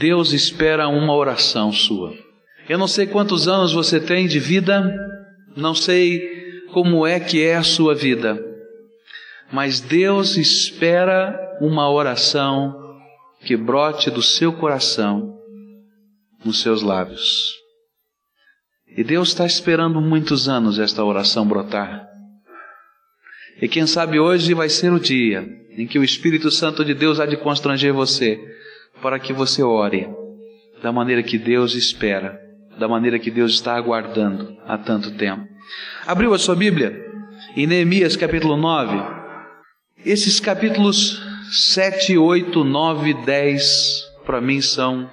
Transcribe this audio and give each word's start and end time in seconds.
Deus 0.00 0.32
espera 0.32 0.88
uma 0.88 1.14
oração 1.14 1.70
sua. 1.70 2.14
Eu 2.66 2.78
não 2.78 2.88
sei 2.88 3.06
quantos 3.06 3.46
anos 3.46 3.74
você 3.74 4.00
tem 4.00 4.26
de 4.26 4.40
vida, 4.40 4.82
não 5.54 5.74
sei 5.74 6.64
como 6.72 7.06
é 7.06 7.20
que 7.20 7.42
é 7.42 7.56
a 7.56 7.62
sua 7.62 7.94
vida, 7.94 8.42
mas 9.52 9.78
Deus 9.78 10.38
espera 10.38 11.38
uma 11.60 11.90
oração 11.90 12.74
que 13.44 13.54
brote 13.58 14.10
do 14.10 14.22
seu 14.22 14.54
coração, 14.54 15.38
nos 16.42 16.62
seus 16.62 16.80
lábios. 16.80 17.54
E 18.96 19.04
Deus 19.04 19.28
está 19.28 19.44
esperando 19.44 20.00
muitos 20.00 20.48
anos 20.48 20.78
esta 20.78 21.04
oração 21.04 21.46
brotar. 21.46 22.08
E 23.60 23.68
quem 23.68 23.86
sabe 23.86 24.18
hoje 24.18 24.54
vai 24.54 24.70
ser 24.70 24.94
o 24.94 24.98
dia 24.98 25.46
em 25.76 25.86
que 25.86 25.98
o 25.98 26.04
Espírito 26.04 26.50
Santo 26.50 26.82
de 26.86 26.94
Deus 26.94 27.20
há 27.20 27.26
de 27.26 27.36
constranger 27.36 27.92
você, 27.92 28.40
para 29.02 29.18
que 29.18 29.32
você 29.32 29.62
ore 29.62 30.08
da 30.82 30.92
maneira 30.92 31.22
que 31.22 31.38
Deus 31.38 31.74
espera, 31.74 32.40
da 32.78 32.88
maneira 32.88 33.18
que 33.18 33.30
Deus 33.30 33.52
está 33.52 33.74
aguardando 33.74 34.56
há 34.66 34.78
tanto 34.78 35.10
tempo. 35.12 35.46
Abriu 36.06 36.32
a 36.32 36.38
sua 36.38 36.56
Bíblia 36.56 37.06
em 37.56 37.66
Neemias 37.66 38.16
capítulo 38.16 38.56
9. 38.56 38.96
Esses 40.04 40.40
capítulos 40.40 41.22
7, 41.50 42.16
8, 42.16 42.64
9, 42.64 43.14
10 43.24 44.10
para 44.24 44.40
mim 44.40 44.60
são 44.60 45.10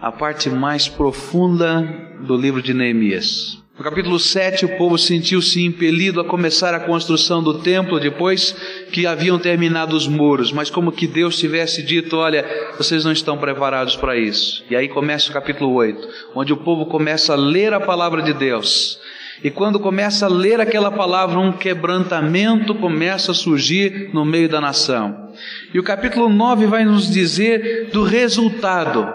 a 0.00 0.12
parte 0.12 0.48
mais 0.48 0.88
profunda 0.88 1.82
do 2.20 2.36
livro 2.36 2.62
de 2.62 2.72
Neemias. 2.72 3.62
No 3.78 3.84
capítulo 3.84 4.18
7, 4.18 4.64
o 4.64 4.76
povo 4.76 4.98
sentiu-se 4.98 5.64
impelido 5.64 6.20
a 6.20 6.24
começar 6.24 6.74
a 6.74 6.80
construção 6.80 7.40
do 7.40 7.60
templo 7.60 8.00
depois 8.00 8.52
que 8.90 9.06
haviam 9.06 9.38
terminado 9.38 9.94
os 9.94 10.08
muros, 10.08 10.50
mas 10.50 10.68
como 10.68 10.90
que 10.90 11.06
Deus 11.06 11.38
tivesse 11.38 11.80
dito: 11.84 12.16
Olha, 12.16 12.44
vocês 12.76 13.04
não 13.04 13.12
estão 13.12 13.38
preparados 13.38 13.94
para 13.94 14.16
isso. 14.16 14.64
E 14.68 14.74
aí 14.74 14.88
começa 14.88 15.30
o 15.30 15.32
capítulo 15.32 15.72
8, 15.74 16.08
onde 16.34 16.52
o 16.52 16.56
povo 16.56 16.86
começa 16.86 17.34
a 17.34 17.36
ler 17.36 17.72
a 17.72 17.78
palavra 17.78 18.20
de 18.20 18.32
Deus. 18.32 18.98
E 19.44 19.48
quando 19.48 19.78
começa 19.78 20.26
a 20.26 20.28
ler 20.28 20.60
aquela 20.60 20.90
palavra, 20.90 21.38
um 21.38 21.52
quebrantamento 21.52 22.74
começa 22.74 23.30
a 23.30 23.34
surgir 23.34 24.10
no 24.12 24.24
meio 24.24 24.48
da 24.48 24.60
nação. 24.60 25.30
E 25.72 25.78
o 25.78 25.84
capítulo 25.84 26.28
9 26.28 26.66
vai 26.66 26.84
nos 26.84 27.08
dizer 27.08 27.90
do 27.92 28.02
resultado 28.02 29.06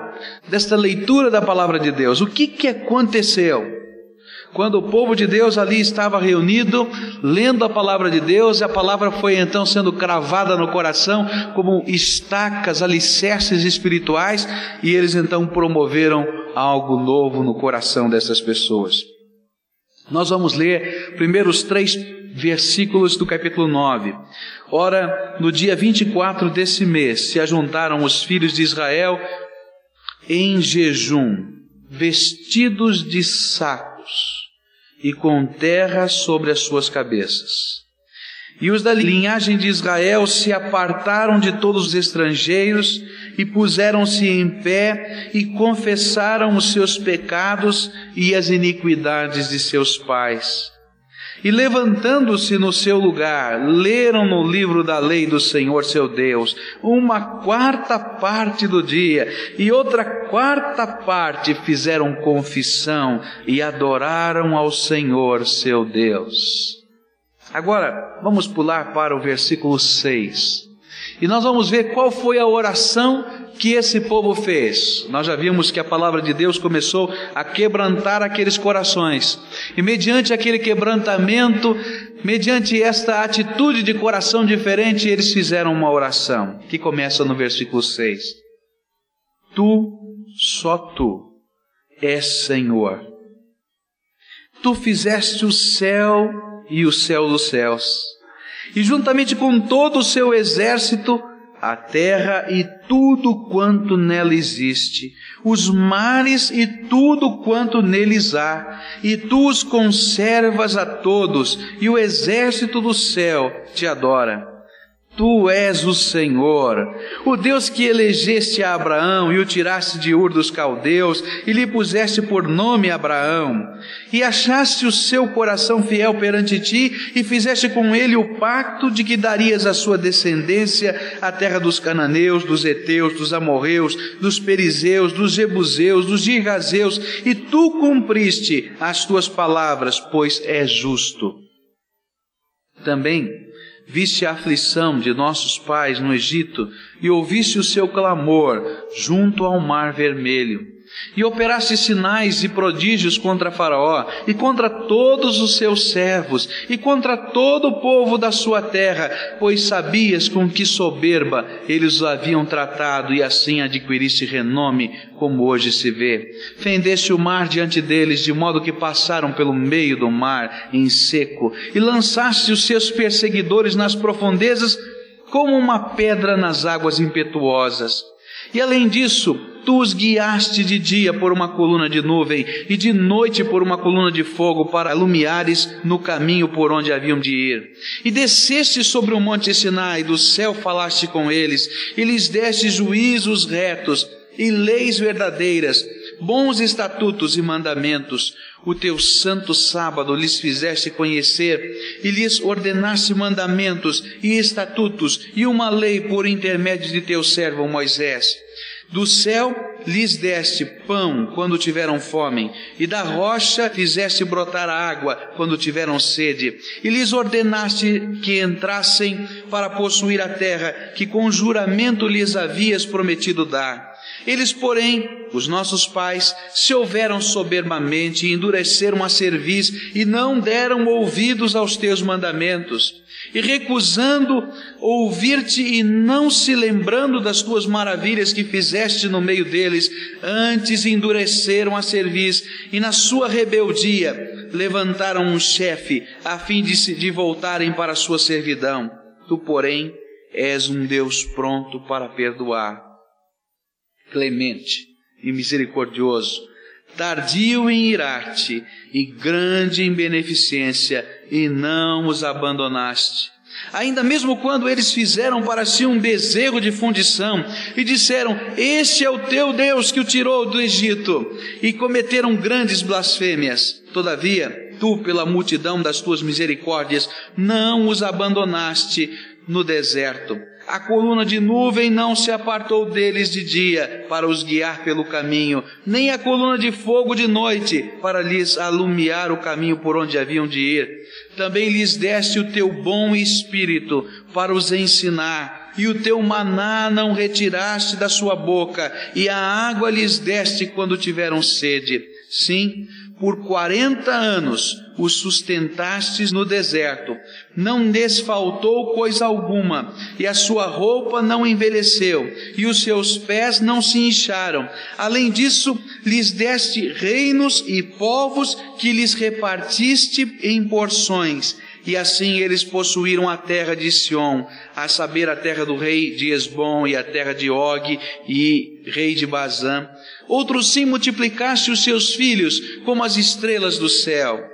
desta 0.47 0.77
leitura 0.77 1.29
da 1.29 1.41
palavra 1.41 1.77
de 1.77 1.91
Deus. 1.91 2.21
O 2.21 2.27
que, 2.27 2.47
que 2.47 2.69
aconteceu? 2.69 3.72
Quando 4.53 4.75
o 4.75 4.83
povo 4.83 5.15
de 5.15 5.25
Deus 5.25 5.57
ali 5.57 5.79
estava 5.79 6.19
reunido, 6.19 6.87
lendo 7.23 7.65
a 7.65 7.69
palavra 7.69 8.09
de 8.11 8.19
Deus, 8.19 8.61
e 8.61 8.63
a 8.63 8.69
palavra 8.69 9.11
foi 9.11 9.35
então 9.35 9.65
sendo 9.65 9.91
cravada 9.91 10.55
no 10.55 10.67
coração 10.67 11.25
como 11.55 11.83
estacas, 11.87 12.83
alicerces 12.83 13.63
espirituais, 13.63 14.47
e 14.83 14.93
eles 14.93 15.15
então 15.15 15.47
promoveram 15.47 16.27
algo 16.53 16.99
novo 16.99 17.43
no 17.43 17.55
coração 17.55 18.07
dessas 18.07 18.39
pessoas. 18.39 19.01
Nós 20.11 20.29
vamos 20.29 20.53
ler 20.53 21.15
primeiro 21.15 21.49
os 21.49 21.63
três 21.63 21.95
versículos 22.35 23.17
do 23.17 23.25
capítulo 23.25 23.67
9. 23.67 24.13
Ora, 24.71 25.35
no 25.39 25.51
dia 25.51 25.75
24 25.75 26.51
desse 26.51 26.85
mês 26.85 27.31
se 27.31 27.39
ajuntaram 27.39 28.03
os 28.03 28.23
filhos 28.23 28.53
de 28.53 28.61
Israel 28.61 29.19
em 30.29 30.61
jejum, 30.61 31.38
vestidos 31.89 33.03
de 33.03 33.23
sacos 33.23 34.42
e 35.03 35.11
com 35.13 35.45
terra 35.45 36.07
sobre 36.07 36.49
as 36.49 36.61
suas 36.61 36.89
cabeças. 36.89 37.83
E 38.61 38.71
os 38.71 38.81
da 38.81 38.93
linhagem 38.93 39.57
de 39.57 39.67
Israel 39.67 40.25
se 40.25 40.53
apartaram 40.53 41.39
de 41.39 41.59
todos 41.59 41.87
os 41.87 41.95
estrangeiros 41.95 43.03
e 43.37 43.45
puseram-se 43.45 44.27
em 44.27 44.61
pé 44.61 45.31
e 45.33 45.45
confessaram 45.45 46.55
os 46.55 46.71
seus 46.71 46.97
pecados 46.97 47.91
e 48.15 48.33
as 48.33 48.49
iniquidades 48.49 49.49
de 49.49 49.59
seus 49.59 49.97
pais. 49.97 50.72
E 51.44 51.52
levantando-se 51.52 52.58
no 52.58 52.72
seu 52.72 52.97
lugar, 52.97 53.67
leram 53.67 54.25
no 54.25 54.50
livro 54.50 54.84
da 54.84 54.97
lei 54.97 55.28
do 55.28 55.40
Senhor 55.40 55.84
seu 55.84 56.07
Deus, 56.07 56.56
uma 56.81 57.41
quarta 57.44 58.00
parte 58.00 58.66
do 58.66 58.81
dia, 58.81 59.28
e 59.57 59.72
outra 59.72 60.06
quarta 60.06 60.88
parte 60.88 61.53
fizeram 61.53 62.16
confissão 62.16 63.22
e 63.45 63.62
adoraram 63.62 64.56
ao 64.56 64.72
Senhor 64.72 65.45
seu 65.45 65.84
Deus. 65.84 66.81
Agora, 67.53 68.19
vamos 68.23 68.47
pular 68.47 68.94
para 68.94 69.16
o 69.16 69.19
versículo 69.19 69.78
6. 69.78 70.63
E 71.22 71.28
nós 71.28 71.44
vamos 71.44 71.69
ver 71.69 71.94
qual 71.94 72.09
foi 72.09 72.40
a 72.40 72.47
oração 72.47 73.25
que 73.58 73.74
esse 73.74 74.02
povo 74.02 74.34
fez. 74.34 75.06
Nós 75.09 75.28
já 75.28 75.36
vimos 75.36 75.72
que 75.72 75.80
a 75.80 75.84
palavra 75.84 76.22
de 76.22 76.34
Deus 76.34 76.58
começou 76.58 77.14
a 77.34 77.44
quebrantar 77.44 78.22
aqueles 78.22 78.58
corações. 78.58 79.40
E 79.78 79.81
mediante 79.81 80.34
aquele 80.34 80.59
quebrantamento, 80.59 81.75
mediante 82.24 82.81
esta 82.81 83.24
atitude 83.24 83.84
de 83.84 83.94
coração 83.94 84.46
diferente, 84.46 85.08
eles 85.08 85.34
fizeram 85.34 85.72
uma 85.72 85.91
oração, 85.91 86.59
que 86.69 86.78
começa 86.78 87.24
no 87.24 87.36
versículo 87.36 87.81
6. 87.81 88.22
Tu, 89.56 89.91
só 90.35 90.78
tu, 90.78 91.31
és 92.02 92.46
Senhor. 92.46 93.02
Tu 94.62 94.74
fizeste 94.75 95.46
o 95.46 95.52
céu 95.52 96.30
e 96.70 96.85
o 96.85 96.91
céu 96.91 97.28
dos 97.28 97.50
céus 97.50 98.14
e 98.75 98.84
juntamente 98.84 99.35
com 99.35 99.59
todo 99.59 100.00
o 100.00 100.03
seu 100.03 100.34
exército, 100.34 101.22
a 101.63 101.78
terra 101.78 102.47
e 102.50 102.66
tudo 102.90 103.46
quanto 103.46 103.96
nela 103.96 104.35
existe, 104.35 105.13
os 105.46 105.69
mares 105.69 106.51
e 106.51 106.68
tudo 106.68 107.38
quanto 107.38 107.81
neles 107.81 108.35
há, 108.35 108.81
e 109.01 109.16
tu 109.16 109.47
os 109.47 109.63
conservas 109.63 110.75
a 110.75 110.85
todos, 110.85 111.57
e 111.79 111.90
o 111.90 111.97
exército 111.97 112.81
do 112.81 112.94
céu 112.94 113.50
te 113.73 113.88
adora. 113.88 114.53
Tu 115.16 115.47
és 115.47 115.85
o 115.85 115.94
Senhor, 115.94 116.96
o 117.24 117.38
Deus 117.38 117.69
que 117.69 117.84
elegeste 117.84 118.63
a 118.63 118.74
Abraão 118.74 119.31
e 119.31 119.38
o 119.38 119.46
tiraste 119.46 120.00
de 120.00 120.16
Ur 120.16 120.34
dos 120.34 120.50
caldeus 120.50 121.24
e 121.46 121.53
lhe 121.53 121.68
puseste 121.68 122.19
por 122.19 122.47
nome 122.47 122.90
Abraão, 122.90 123.78
e 124.12 124.23
achaste 124.23 124.88
o 124.88 124.91
seu 124.91 125.28
coração 125.28 125.84
fiel 125.84 126.16
perante 126.16 126.59
ti 126.59 127.12
e 127.13 127.23
fizeste 127.23 127.69
com 127.69 127.96
ele 127.96 128.16
o 128.16 128.40
pacto 128.40 128.90
de 128.90 129.03
que 129.03 129.16
darias 129.16 129.68
à 129.68 129.73
sua 129.73 130.00
descendência 130.00 131.19
a 131.22 131.31
terra 131.31 131.59
dos 131.59 131.79
cananeus, 131.79 132.44
dos 132.44 132.66
heteus, 132.66 133.13
dos 133.13 133.34
amorreus, 133.34 133.96
dos 134.19 134.40
perizeus, 134.40 135.13
dos 135.13 135.34
jebuseus, 135.34 136.07
dos 136.07 136.22
girgazeus, 136.22 137.00
e 137.23 137.35
tu 137.35 137.69
cumpriste 137.79 138.72
as 138.79 139.06
tuas 139.06 139.28
palavras, 139.28 140.00
pois 140.00 140.41
és 140.44 140.72
justo. 140.72 141.35
Também 142.84 143.53
viste 143.85 144.25
a 144.25 144.31
aflição 144.31 144.99
de 144.99 145.13
nossos 145.13 145.59
pais 145.59 145.99
no 145.99 146.13
Egito 146.13 146.69
e 147.01 147.09
ouviste 147.09 147.59
o 147.59 147.63
seu 147.63 147.88
clamor 147.88 148.63
junto 148.95 149.45
ao 149.45 149.59
mar 149.59 149.94
vermelho. 149.94 150.72
E 151.15 151.23
operaste 151.23 151.75
sinais 151.75 152.43
e 152.43 152.49
prodígios 152.49 153.17
contra 153.17 153.51
Faraó, 153.51 154.05
e 154.27 154.33
contra 154.33 154.69
todos 154.69 155.39
os 155.39 155.57
seus 155.57 155.91
servos, 155.91 156.47
e 156.69 156.77
contra 156.77 157.17
todo 157.17 157.67
o 157.67 157.81
povo 157.81 158.17
da 158.17 158.31
sua 158.31 158.61
terra, 158.61 159.09
pois 159.39 159.63
sabias 159.63 160.27
com 160.27 160.49
que 160.49 160.65
soberba 160.65 161.45
eles 161.67 161.95
os 161.95 162.03
haviam 162.03 162.45
tratado, 162.45 163.13
e 163.13 163.21
assim 163.21 163.61
adquiriste 163.61 164.25
renome, 164.25 164.91
como 165.17 165.45
hoje 165.45 165.71
se 165.71 165.89
vê. 165.91 166.31
Fendeste 166.57 167.13
o 167.13 167.17
mar 167.17 167.47
diante 167.47 167.81
deles, 167.81 168.23
de 168.23 168.33
modo 168.33 168.61
que 168.61 168.71
passaram 168.71 169.33
pelo 169.33 169.53
meio 169.53 169.97
do 169.97 170.09
mar 170.09 170.69
em 170.73 170.89
seco, 170.89 171.53
e 171.73 171.79
lançaste 171.79 172.51
os 172.51 172.65
seus 172.65 172.91
perseguidores 172.91 173.75
nas 173.75 173.95
profundezas, 173.95 174.77
como 175.29 175.57
uma 175.57 175.79
pedra 175.95 176.37
nas 176.37 176.65
águas 176.65 176.99
impetuosas. 176.99 178.12
E 178.53 178.62
além 178.62 178.88
disso, 178.88 179.34
tu 179.66 179.80
os 179.80 179.94
guiaste 179.94 180.64
de 180.64 180.78
dia 180.78 181.14
por 181.14 181.32
uma 181.32 181.50
coluna 181.50 181.90
de 181.90 182.02
nuvem 182.02 182.46
e 182.70 182.78
de 182.78 182.94
noite 182.94 183.44
por 183.44 183.64
uma 183.64 183.78
coluna 183.78 184.11
de 184.11 184.23
fogo 184.23 184.66
para 184.66 184.91
alumiares 184.91 185.76
no 185.84 185.97
caminho 186.00 186.47
por 186.47 186.72
onde 186.72 186.91
haviam 186.91 187.20
de 187.20 187.35
ir. 187.35 187.72
E 188.03 188.11
desceste 188.11 188.84
sobre 188.84 189.14
o 189.14 189.20
monte 189.20 189.53
Sinai, 189.53 190.03
do 190.03 190.17
céu 190.17 190.53
falaste 190.53 191.08
com 191.08 191.32
eles, 191.32 191.70
e 191.97 192.03
lhes 192.03 192.29
deste 192.29 192.70
juízos 192.70 193.46
retos 193.46 194.08
e 194.38 194.50
leis 194.52 194.99
verdadeiras, 194.99 195.85
bons 196.23 196.59
estatutos 196.59 197.37
e 197.37 197.41
mandamentos. 197.41 198.34
O 198.66 198.73
teu 198.73 198.97
santo 198.97 199.53
sábado 199.53 200.16
lhes 200.16 200.40
fizeste 200.40 200.90
conhecer 200.90 201.59
e 202.03 202.09
lhes 202.09 202.40
ordenaste 202.40 203.14
mandamentos 203.14 204.03
e 204.23 204.37
estatutos 204.37 205.28
e 205.35 205.46
uma 205.46 205.70
lei 205.70 205.99
por 206.02 206.25
intermédio 206.25 206.91
de 206.91 207.02
teu 207.02 207.23
servo 207.23 207.67
Moisés. 207.67 208.37
Do 208.90 209.08
céu 209.08 209.55
lhes 209.87 210.17
deste 210.17 210.64
pão 210.66 211.31
quando 211.34 211.58
tiveram 211.58 211.99
fome, 211.99 212.52
e 212.79 212.85
da 212.85 213.02
rocha 213.02 213.67
fizeste 213.70 214.23
brotar 214.23 214.70
água 214.70 215.16
quando 215.35 215.58
tiveram 215.58 215.99
sede, 215.99 216.55
e 216.84 216.90
lhes 216.90 217.11
ordenaste 217.11 218.20
que 218.22 218.40
entrassem 218.40 219.28
para 219.49 219.72
possuir 219.72 220.22
a 220.22 220.29
terra 220.29 220.72
que 220.96 221.08
com 221.08 221.31
juramento 221.31 222.08
lhes 222.08 222.35
havias 222.35 222.85
prometido 222.85 223.46
dar. 223.46 223.92
Eles, 224.25 224.53
porém, 224.53 225.28
os 225.34 225.47
nossos 225.47 225.87
pais, 225.87 226.35
se 226.53 226.73
houveram 226.73 227.20
soberbamente 227.20 228.25
e 228.25 228.34
endureceram 228.34 229.03
a 229.03 229.09
cerviz 229.09 229.91
e 229.93 230.05
não 230.05 230.40
deram 230.40 230.85
ouvidos 230.85 231.55
aos 231.55 231.75
teus 231.75 232.02
mandamentos, 232.02 233.02
e 233.34 233.41
recusando 233.41 234.47
ouvir-te 234.79 235.61
e 235.61 235.84
não 235.84 236.29
se 236.29 236.55
lembrando 236.55 237.20
das 237.20 237.41
tuas 237.41 237.66
maravilhas 237.66 238.31
que 238.31 238.43
fizeste 238.43 239.08
no 239.09 239.20
meio 239.20 239.46
deles, 239.46 239.90
antes 240.22 240.85
endureceram 240.85 241.75
a 241.75 241.81
cerviz 241.81 242.43
e 242.72 242.79
na 242.79 242.91
sua 242.91 243.28
rebeldia 243.28 244.49
levantaram 244.53 245.25
um 245.25 245.40
chefe 245.40 246.03
a 246.23 246.37
fim 246.37 246.61
de, 246.61 246.75
se, 246.75 246.93
de 246.93 247.09
voltarem 247.09 247.73
para 247.73 247.93
a 247.93 247.96
sua 247.96 248.20
servidão. 248.20 248.91
Tu, 249.28 249.37
porém, 249.37 249.93
és 250.31 250.70
um 250.70 250.85
Deus 250.85 251.23
pronto 251.23 251.79
para 251.81 252.09
perdoar 252.09 252.92
clemente 254.13 254.87
e 255.21 255.33
misericordioso, 255.33 256.48
tardio 256.95 257.69
em 257.69 257.88
irar-te 257.88 258.63
e 258.93 259.05
grande 259.05 259.83
em 259.83 259.91
beneficência, 259.91 261.05
e 261.31 261.50
não 261.50 262.07
os 262.07 262.24
abandonaste. 262.24 263.33
Ainda 263.71 264.03
mesmo 264.03 264.38
quando 264.38 264.67
eles 264.67 264.91
fizeram 264.93 265.41
para 265.43 265.65
si 265.65 265.86
um 265.86 266.00
bezerro 266.00 266.60
de 266.60 266.71
fundição 266.71 267.43
e 267.75 267.83
disseram: 267.83 268.39
Este 268.57 269.03
é 269.05 269.10
o 269.10 269.19
teu 269.19 269.53
Deus 269.53 269.91
que 269.91 270.00
o 270.00 270.03
tirou 270.03 270.45
do 270.45 270.62
Egito, 270.62 271.38
e 271.62 271.74
cometeram 271.74 272.36
grandes 272.36 272.81
blasfêmias. 272.81 273.81
Todavia, 273.93 274.75
tu, 274.79 274.98
pela 274.98 275.25
multidão 275.25 275.81
das 275.81 276.01
tuas 276.01 276.21
misericórdias, 276.21 277.10
não 277.38 277.88
os 277.88 278.01
abandonaste 278.03 279.10
no 279.48 279.63
deserto 279.63 280.39
a 280.67 280.79
coluna 280.79 281.25
de 281.25 281.39
nuvem 281.39 281.89
não 281.89 282.15
se 282.15 282.31
apartou 282.31 282.89
deles 282.89 283.29
de 283.29 283.43
dia 283.43 284.05
para 284.07 284.27
os 284.27 284.43
guiar 284.43 284.84
pelo 284.84 285.03
caminho, 285.03 285.63
nem 285.86 286.10
a 286.10 286.17
coluna 286.17 286.57
de 286.57 286.72
fogo 286.72 287.15
de 287.15 287.27
noite 287.27 287.91
para 288.01 288.22
lhes 288.22 288.57
alumiar 288.57 289.31
o 289.31 289.38
caminho 289.38 289.77
por 289.77 289.98
onde 289.98 290.17
haviam 290.17 290.48
de 290.48 290.60
ir. 290.60 290.89
Também 291.36 291.69
lhes 291.69 291.98
deste 291.98 292.39
o 292.39 292.51
teu 292.51 292.72
bom 292.72 293.15
espírito 293.15 294.07
para 294.34 294.53
os 294.53 294.72
ensinar, 294.72 295.74
e 295.77 295.88
o 295.88 296.01
teu 296.01 296.22
maná 296.22 296.89
não 296.89 297.13
retiraste 297.13 297.98
da 297.98 298.07
sua 298.07 298.36
boca, 298.36 298.91
e 299.15 299.27
a 299.27 299.38
água 299.38 299.89
lhes 299.89 300.17
deste 300.17 300.67
quando 300.67 300.98
tiveram 300.98 301.41
sede. 301.41 302.03
Sim, 302.29 302.88
por 303.24 303.38
quarenta 303.38 304.12
anos 304.12 304.84
os 304.98 305.13
sustentastes 305.13 306.34
no 306.34 306.43
deserto, 306.43 307.15
não 307.55 307.89
lhes 307.89 308.20
faltou 308.20 308.93
coisa 308.96 309.25
alguma, 309.25 309.93
e 310.20 310.27
a 310.27 310.34
sua 310.34 310.65
roupa 310.65 311.22
não 311.22 311.48
envelheceu, 311.48 312.29
e 312.58 312.65
os 312.65 312.84
seus 312.84 313.17
pés 313.17 313.62
não 313.62 313.81
se 313.81 313.98
incharam. 313.98 314.67
Além 314.98 315.31
disso, 315.31 315.79
lhes 316.05 316.31
deste 316.31 316.89
reinos 316.89 317.63
e 317.65 317.81
povos 317.81 318.58
que 318.77 318.91
lhes 318.91 319.13
repartiste 319.13 320.38
em 320.43 320.67
porções, 320.67 321.55
e 321.86 321.98
assim 321.98 322.39
eles 322.39 322.63
possuíram 322.63 323.27
a 323.27 323.36
terra 323.36 323.75
de 323.75 323.91
Sion, 323.91 324.46
a 324.75 324.88
saber, 324.88 325.30
a 325.30 325.36
terra 325.36 325.65
do 325.65 325.75
rei 325.75 326.15
de 326.15 326.32
Esbom 326.32 326.88
e 326.88 326.96
a 326.96 327.03
terra 327.03 327.34
de 327.34 327.50
Og 327.50 328.00
e 328.27 328.82
rei 328.86 329.13
de 329.15 329.25
Bazã. 329.25 329.89
Outros 330.27 330.72
sim 330.72 330.86
multiplicaste 330.86 331.72
os 331.72 331.84
seus 331.84 332.15
filhos 332.15 332.60
como 332.86 333.03
as 333.03 333.18
estrelas 333.18 333.77
do 333.77 333.89
céu 333.89 334.53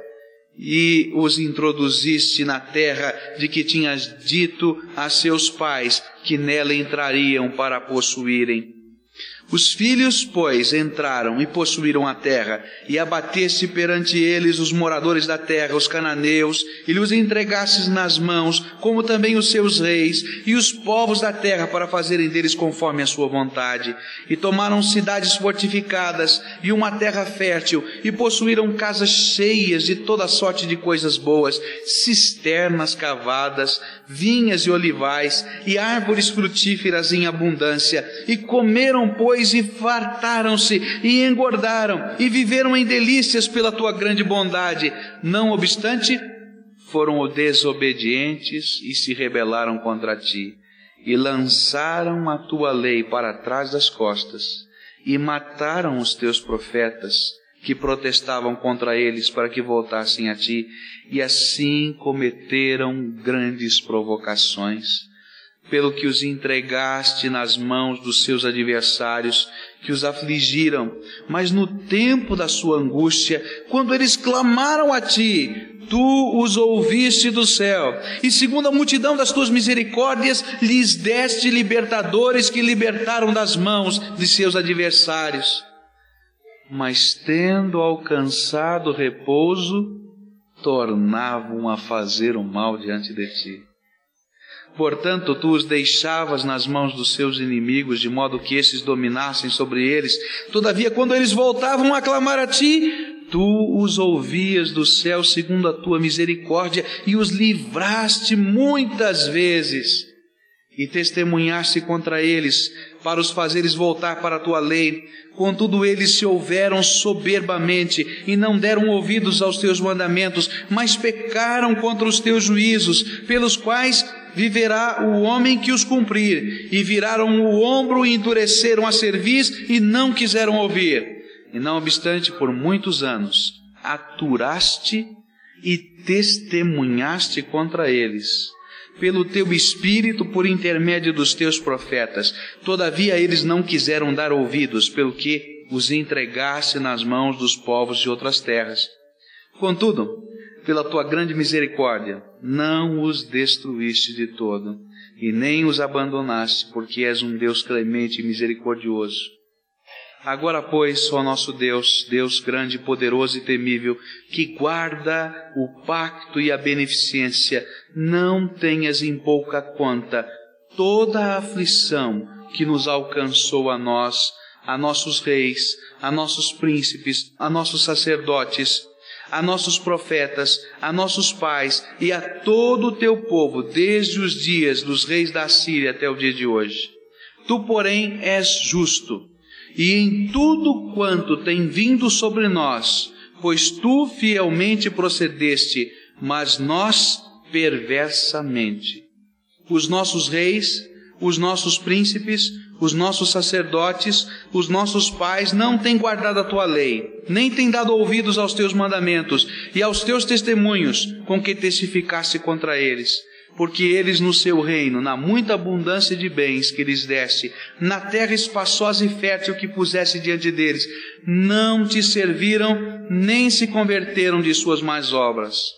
e 0.57 1.11
os 1.15 1.39
introduziste 1.39 2.43
na 2.43 2.59
terra 2.59 3.13
de 3.37 3.47
que 3.47 3.63
tinhas 3.63 4.13
dito 4.25 4.77
a 4.95 5.09
seus 5.09 5.49
pais 5.49 6.03
que 6.23 6.37
nela 6.37 6.73
entrariam 6.73 7.49
para 7.51 7.79
possuírem. 7.79 8.78
Os 9.51 9.73
filhos, 9.73 10.23
pois, 10.23 10.73
entraram 10.73 11.41
e 11.41 11.47
possuíram 11.47 12.07
a 12.07 12.13
terra, 12.13 12.63
e 12.87 12.99
abateste 12.99 13.67
perante 13.67 14.15
eles 14.15 14.59
os 14.59 14.71
moradores 14.71 15.25
da 15.25 15.39
terra, 15.39 15.75
os 15.75 15.87
cananeus, 15.87 16.63
e 16.87 16.93
lhes 16.93 17.11
entregastes 17.11 17.87
nas 17.87 18.19
mãos, 18.19 18.63
como 18.79 19.01
também 19.01 19.35
os 19.35 19.49
seus 19.49 19.79
reis, 19.79 20.23
e 20.45 20.53
os 20.53 20.71
povos 20.71 21.19
da 21.19 21.33
terra, 21.33 21.65
para 21.65 21.87
fazerem 21.87 22.29
deles 22.29 22.53
conforme 22.53 23.01
a 23.01 23.07
sua 23.07 23.27
vontade. 23.27 23.95
E 24.29 24.35
tomaram 24.35 24.83
cidades 24.83 25.35
fortificadas, 25.35 26.43
e 26.61 26.71
uma 26.71 26.91
terra 26.91 27.25
fértil, 27.25 27.83
e 28.03 28.11
possuíram 28.11 28.71
casas 28.73 29.09
cheias 29.09 29.83
de 29.83 29.95
toda 29.95 30.27
sorte 30.27 30.67
de 30.67 30.75
coisas 30.75 31.17
boas, 31.17 31.59
cisternas 31.85 32.93
cavadas, 32.93 33.81
vinhas 34.07 34.61
e 34.61 34.69
olivais, 34.69 35.43
e 35.65 35.79
árvores 35.79 36.29
frutíferas 36.29 37.11
em 37.11 37.25
abundância, 37.25 38.07
e 38.27 38.37
comeram, 38.37 39.09
pois, 39.09 39.38
e 39.53 39.63
fartaram-se, 39.63 40.81
e 41.03 41.23
engordaram, 41.23 42.15
e 42.19 42.29
viveram 42.29 42.75
em 42.75 42.85
delícias 42.85 43.47
pela 43.47 43.71
tua 43.71 43.91
grande 43.91 44.23
bondade. 44.23 44.93
Não 45.23 45.51
obstante, 45.51 46.19
foram 46.91 47.27
desobedientes 47.27 48.81
e 48.83 48.93
se 48.93 49.13
rebelaram 49.13 49.77
contra 49.79 50.15
ti, 50.15 50.55
e 51.05 51.15
lançaram 51.15 52.29
a 52.29 52.37
tua 52.37 52.71
lei 52.71 53.03
para 53.03 53.33
trás 53.33 53.71
das 53.71 53.89
costas, 53.89 54.67
e 55.05 55.17
mataram 55.17 55.97
os 55.97 56.13
teus 56.13 56.39
profetas, 56.39 57.15
que 57.63 57.75
protestavam 57.75 58.55
contra 58.55 58.97
eles 58.97 59.29
para 59.29 59.49
que 59.49 59.61
voltassem 59.61 60.29
a 60.29 60.35
ti, 60.35 60.67
e 61.09 61.21
assim 61.21 61.93
cometeram 61.99 63.11
grandes 63.21 63.81
provocações 63.81 65.08
pelo 65.69 65.91
que 65.91 66.07
os 66.07 66.23
entregaste 66.23 67.29
nas 67.29 67.57
mãos 67.57 67.99
dos 68.01 68.23
seus 68.23 68.45
adversários, 68.45 69.47
que 69.83 69.91
os 69.91 70.03
afligiram. 70.03 70.91
Mas 71.27 71.51
no 71.51 71.67
tempo 71.67 72.35
da 72.35 72.47
sua 72.47 72.79
angústia, 72.79 73.43
quando 73.69 73.93
eles 73.93 74.15
clamaram 74.15 74.91
a 74.91 74.99
ti, 74.99 75.77
tu 75.89 76.41
os 76.41 76.55
ouviste 76.57 77.31
do 77.31 77.45
céu, 77.45 77.99
e 78.21 78.29
segundo 78.29 78.67
a 78.67 78.71
multidão 78.71 79.17
das 79.17 79.31
tuas 79.31 79.49
misericórdias, 79.49 80.43
lhes 80.61 80.95
deste 80.95 81.49
libertadores 81.49 82.49
que 82.49 82.61
libertaram 82.61 83.33
das 83.33 83.55
mãos 83.55 83.99
de 84.17 84.27
seus 84.27 84.55
adversários. 84.55 85.63
Mas 86.69 87.15
tendo 87.15 87.79
alcançado 87.79 88.91
repouso, 88.91 89.97
tornavam 90.61 91.67
a 91.67 91.77
fazer 91.77 92.35
o 92.35 92.43
mal 92.43 92.77
diante 92.77 93.13
de 93.13 93.27
ti. 93.41 93.68
Portanto, 94.75 95.35
tu 95.35 95.51
os 95.51 95.65
deixavas 95.65 96.43
nas 96.43 96.65
mãos 96.65 96.93
dos 96.93 97.13
seus 97.13 97.37
inimigos, 97.37 97.99
de 97.99 98.09
modo 98.09 98.39
que 98.39 98.55
esses 98.55 98.81
dominassem 98.81 99.49
sobre 99.49 99.85
eles. 99.85 100.17
Todavia, 100.51 100.89
quando 100.89 101.13
eles 101.13 101.31
voltavam 101.31 101.93
a 101.93 102.01
clamar 102.01 102.39
a 102.39 102.47
ti, 102.47 102.91
tu 103.29 103.77
os 103.77 103.97
ouvias 103.97 104.71
do 104.71 104.85
céu 104.85 105.23
segundo 105.23 105.67
a 105.67 105.73
tua 105.73 105.99
misericórdia 105.99 106.85
e 107.05 107.15
os 107.15 107.29
livraste 107.29 108.35
muitas 108.35 109.27
vezes. 109.27 110.07
E 110.77 110.87
testemunhaste 110.87 111.81
contra 111.81 112.21
eles, 112.21 112.71
para 113.03 113.19
os 113.19 113.31
fazeres 113.31 113.73
voltar 113.73 114.21
para 114.21 114.37
a 114.37 114.39
tua 114.39 114.59
lei. 114.59 115.09
Contudo, 115.35 115.85
eles 115.85 116.15
se 116.15 116.25
houveram 116.25 116.81
soberbamente 116.81 118.23
e 118.25 118.37
não 118.37 118.57
deram 118.57 118.87
ouvidos 118.87 119.41
aos 119.41 119.57
teus 119.57 119.79
mandamentos, 119.79 120.49
mas 120.69 120.95
pecaram 120.95 121.75
contra 121.75 122.07
os 122.07 122.21
teus 122.21 122.45
juízos, 122.45 123.03
pelos 123.27 123.57
quais 123.57 124.05
viverá 124.35 125.03
o 125.03 125.21
homem 125.21 125.59
que 125.59 125.71
os 125.71 125.83
cumprir. 125.83 126.69
E 126.71 126.83
viraram 126.83 127.41
o 127.41 127.63
ombro 127.63 128.05
e 128.05 128.13
endureceram 128.13 128.85
a 128.85 128.91
cerviz 128.91 129.69
e 129.69 129.79
não 129.79 130.13
quiseram 130.13 130.57
ouvir. 130.57 131.19
E 131.53 131.59
não 131.59 131.77
obstante, 131.77 132.31
por 132.31 132.51
muitos 132.53 133.01
anos, 133.03 133.53
aturaste 133.83 135.07
e 135.63 135.77
testemunhaste 135.77 137.41
contra 137.41 137.89
eles, 137.89 138.49
pelo 138.99 139.25
teu 139.25 139.51
espírito 139.51 140.25
por 140.25 140.45
intermédio 140.45 141.11
dos 141.11 141.33
teus 141.33 141.59
profetas. 141.59 142.33
Todavia 142.63 143.17
eles 143.17 143.43
não 143.43 143.63
quiseram 143.63 144.13
dar 144.13 144.31
ouvidos, 144.31 144.89
pelo 144.89 145.11
que 145.11 145.65
os 145.71 145.91
entregaste 145.91 146.79
nas 146.79 147.03
mãos 147.03 147.37
dos 147.37 147.55
povos 147.55 147.99
de 147.99 148.09
outras 148.09 148.39
terras. 148.39 148.87
Contudo, 149.59 150.23
pela 150.69 150.83
tua 150.83 151.03
grande 151.03 151.33
misericórdia, 151.33 152.23
não 152.43 153.01
os 153.01 153.23
destruíste 153.23 154.13
de 154.13 154.27
todo, 154.27 154.79
e 155.19 155.31
nem 155.31 155.65
os 155.65 155.79
abandonaste, 155.79 156.71
porque 156.71 157.03
és 157.03 157.23
um 157.23 157.35
Deus 157.35 157.63
clemente 157.63 158.21
e 158.21 158.23
misericordioso. 158.23 159.31
Agora, 160.23 160.61
pois, 160.61 161.11
ó 161.11 161.23
nosso 161.23 161.53
Deus, 161.53 162.05
Deus 162.07 162.39
grande, 162.39 162.77
poderoso 162.77 163.39
e 163.39 163.41
temível, 163.41 163.97
que 164.29 164.55
guarda 164.57 165.33
o 165.55 165.81
pacto 165.87 166.39
e 166.39 166.51
a 166.51 166.57
beneficência, 166.57 167.65
não 167.95 168.47
tenhas 168.47 169.01
em 169.01 169.17
pouca 169.17 169.63
conta 169.63 170.29
toda 170.77 171.19
a 171.19 171.37
aflição 171.39 172.27
que 172.53 172.63
nos 172.63 172.87
alcançou 172.87 173.71
a 173.71 173.77
nós, 173.79 174.31
a 174.67 174.77
nossos 174.77 175.19
reis, 175.19 175.75
a 175.99 176.11
nossos 176.11 176.51
príncipes, 176.51 177.33
a 177.39 177.49
nossos 177.49 177.83
sacerdotes, 177.83 178.87
a 179.31 179.41
nossos 179.41 179.77
profetas, 179.77 180.59
a 180.81 180.91
nossos 180.91 181.31
pais 181.31 181.85
e 181.99 182.11
a 182.11 182.21
todo 182.21 182.87
o 182.87 182.91
teu 182.95 183.17
povo, 183.17 183.63
desde 183.63 184.19
os 184.19 184.33
dias 184.33 184.81
dos 184.81 185.05
reis 185.05 185.31
da 185.31 185.47
Síria 185.47 185.91
até 185.91 186.09
o 186.09 186.15
dia 186.15 186.33
de 186.33 186.45
hoje. 186.45 186.89
Tu, 187.47 187.59
porém, 187.63 188.19
és 188.21 188.59
justo 188.63 189.29
e 189.75 189.93
em 189.93 190.27
tudo 190.27 190.93
quanto 190.93 191.37
tem 191.37 191.67
vindo 191.67 192.09
sobre 192.09 192.47
nós, 192.47 193.13
pois 193.41 193.71
tu 193.71 194.07
fielmente 194.07 194.89
procedeste, 194.89 195.91
mas 196.21 196.59
nós 196.59 197.21
perversamente. 197.51 199.03
Os 199.69 199.87
nossos 199.87 200.27
reis, 200.27 200.83
os 201.21 201.37
nossos 201.37 201.77
príncipes, 201.77 202.51
os 202.79 202.93
nossos 202.93 203.31
sacerdotes, 203.31 204.27
os 204.53 204.69
nossos 204.69 205.09
pais 205.09 205.51
não 205.51 205.77
têm 205.77 205.97
guardado 205.97 206.39
a 206.39 206.43
tua 206.43 206.65
lei, 206.65 207.23
nem 207.27 207.51
têm 207.51 207.69
dado 207.69 207.93
ouvidos 207.93 208.37
aos 208.37 208.53
teus 208.53 208.73
mandamentos 208.73 209.47
e 209.75 209.81
aos 209.81 210.03
teus 210.03 210.25
testemunhos 210.25 211.07
com 211.25 211.41
que 211.41 211.53
testificaste 211.53 212.39
contra 212.39 212.77
eles. 212.77 213.17
Porque 213.57 213.83
eles 213.83 214.19
no 214.21 214.33
seu 214.33 214.61
reino, 214.61 215.01
na 215.01 215.17
muita 215.17 215.55
abundância 215.55 216.15
de 216.15 216.29
bens 216.29 216.71
que 216.71 216.83
lhes 216.83 217.05
deste, 217.05 217.51
na 217.81 217.99
terra 217.99 218.33
espaçosa 218.33 219.03
e 219.05 219.09
fértil 219.09 219.55
que 219.55 219.67
puseste 219.67 220.19
diante 220.19 220.49
deles, 220.49 220.87
não 221.27 221.85
te 221.85 222.01
serviram, 222.01 223.07
nem 223.09 223.49
se 223.49 223.67
converteram 223.67 224.41
de 224.41 224.53
suas 224.53 224.81
más 224.81 225.11
obras. 225.11 225.73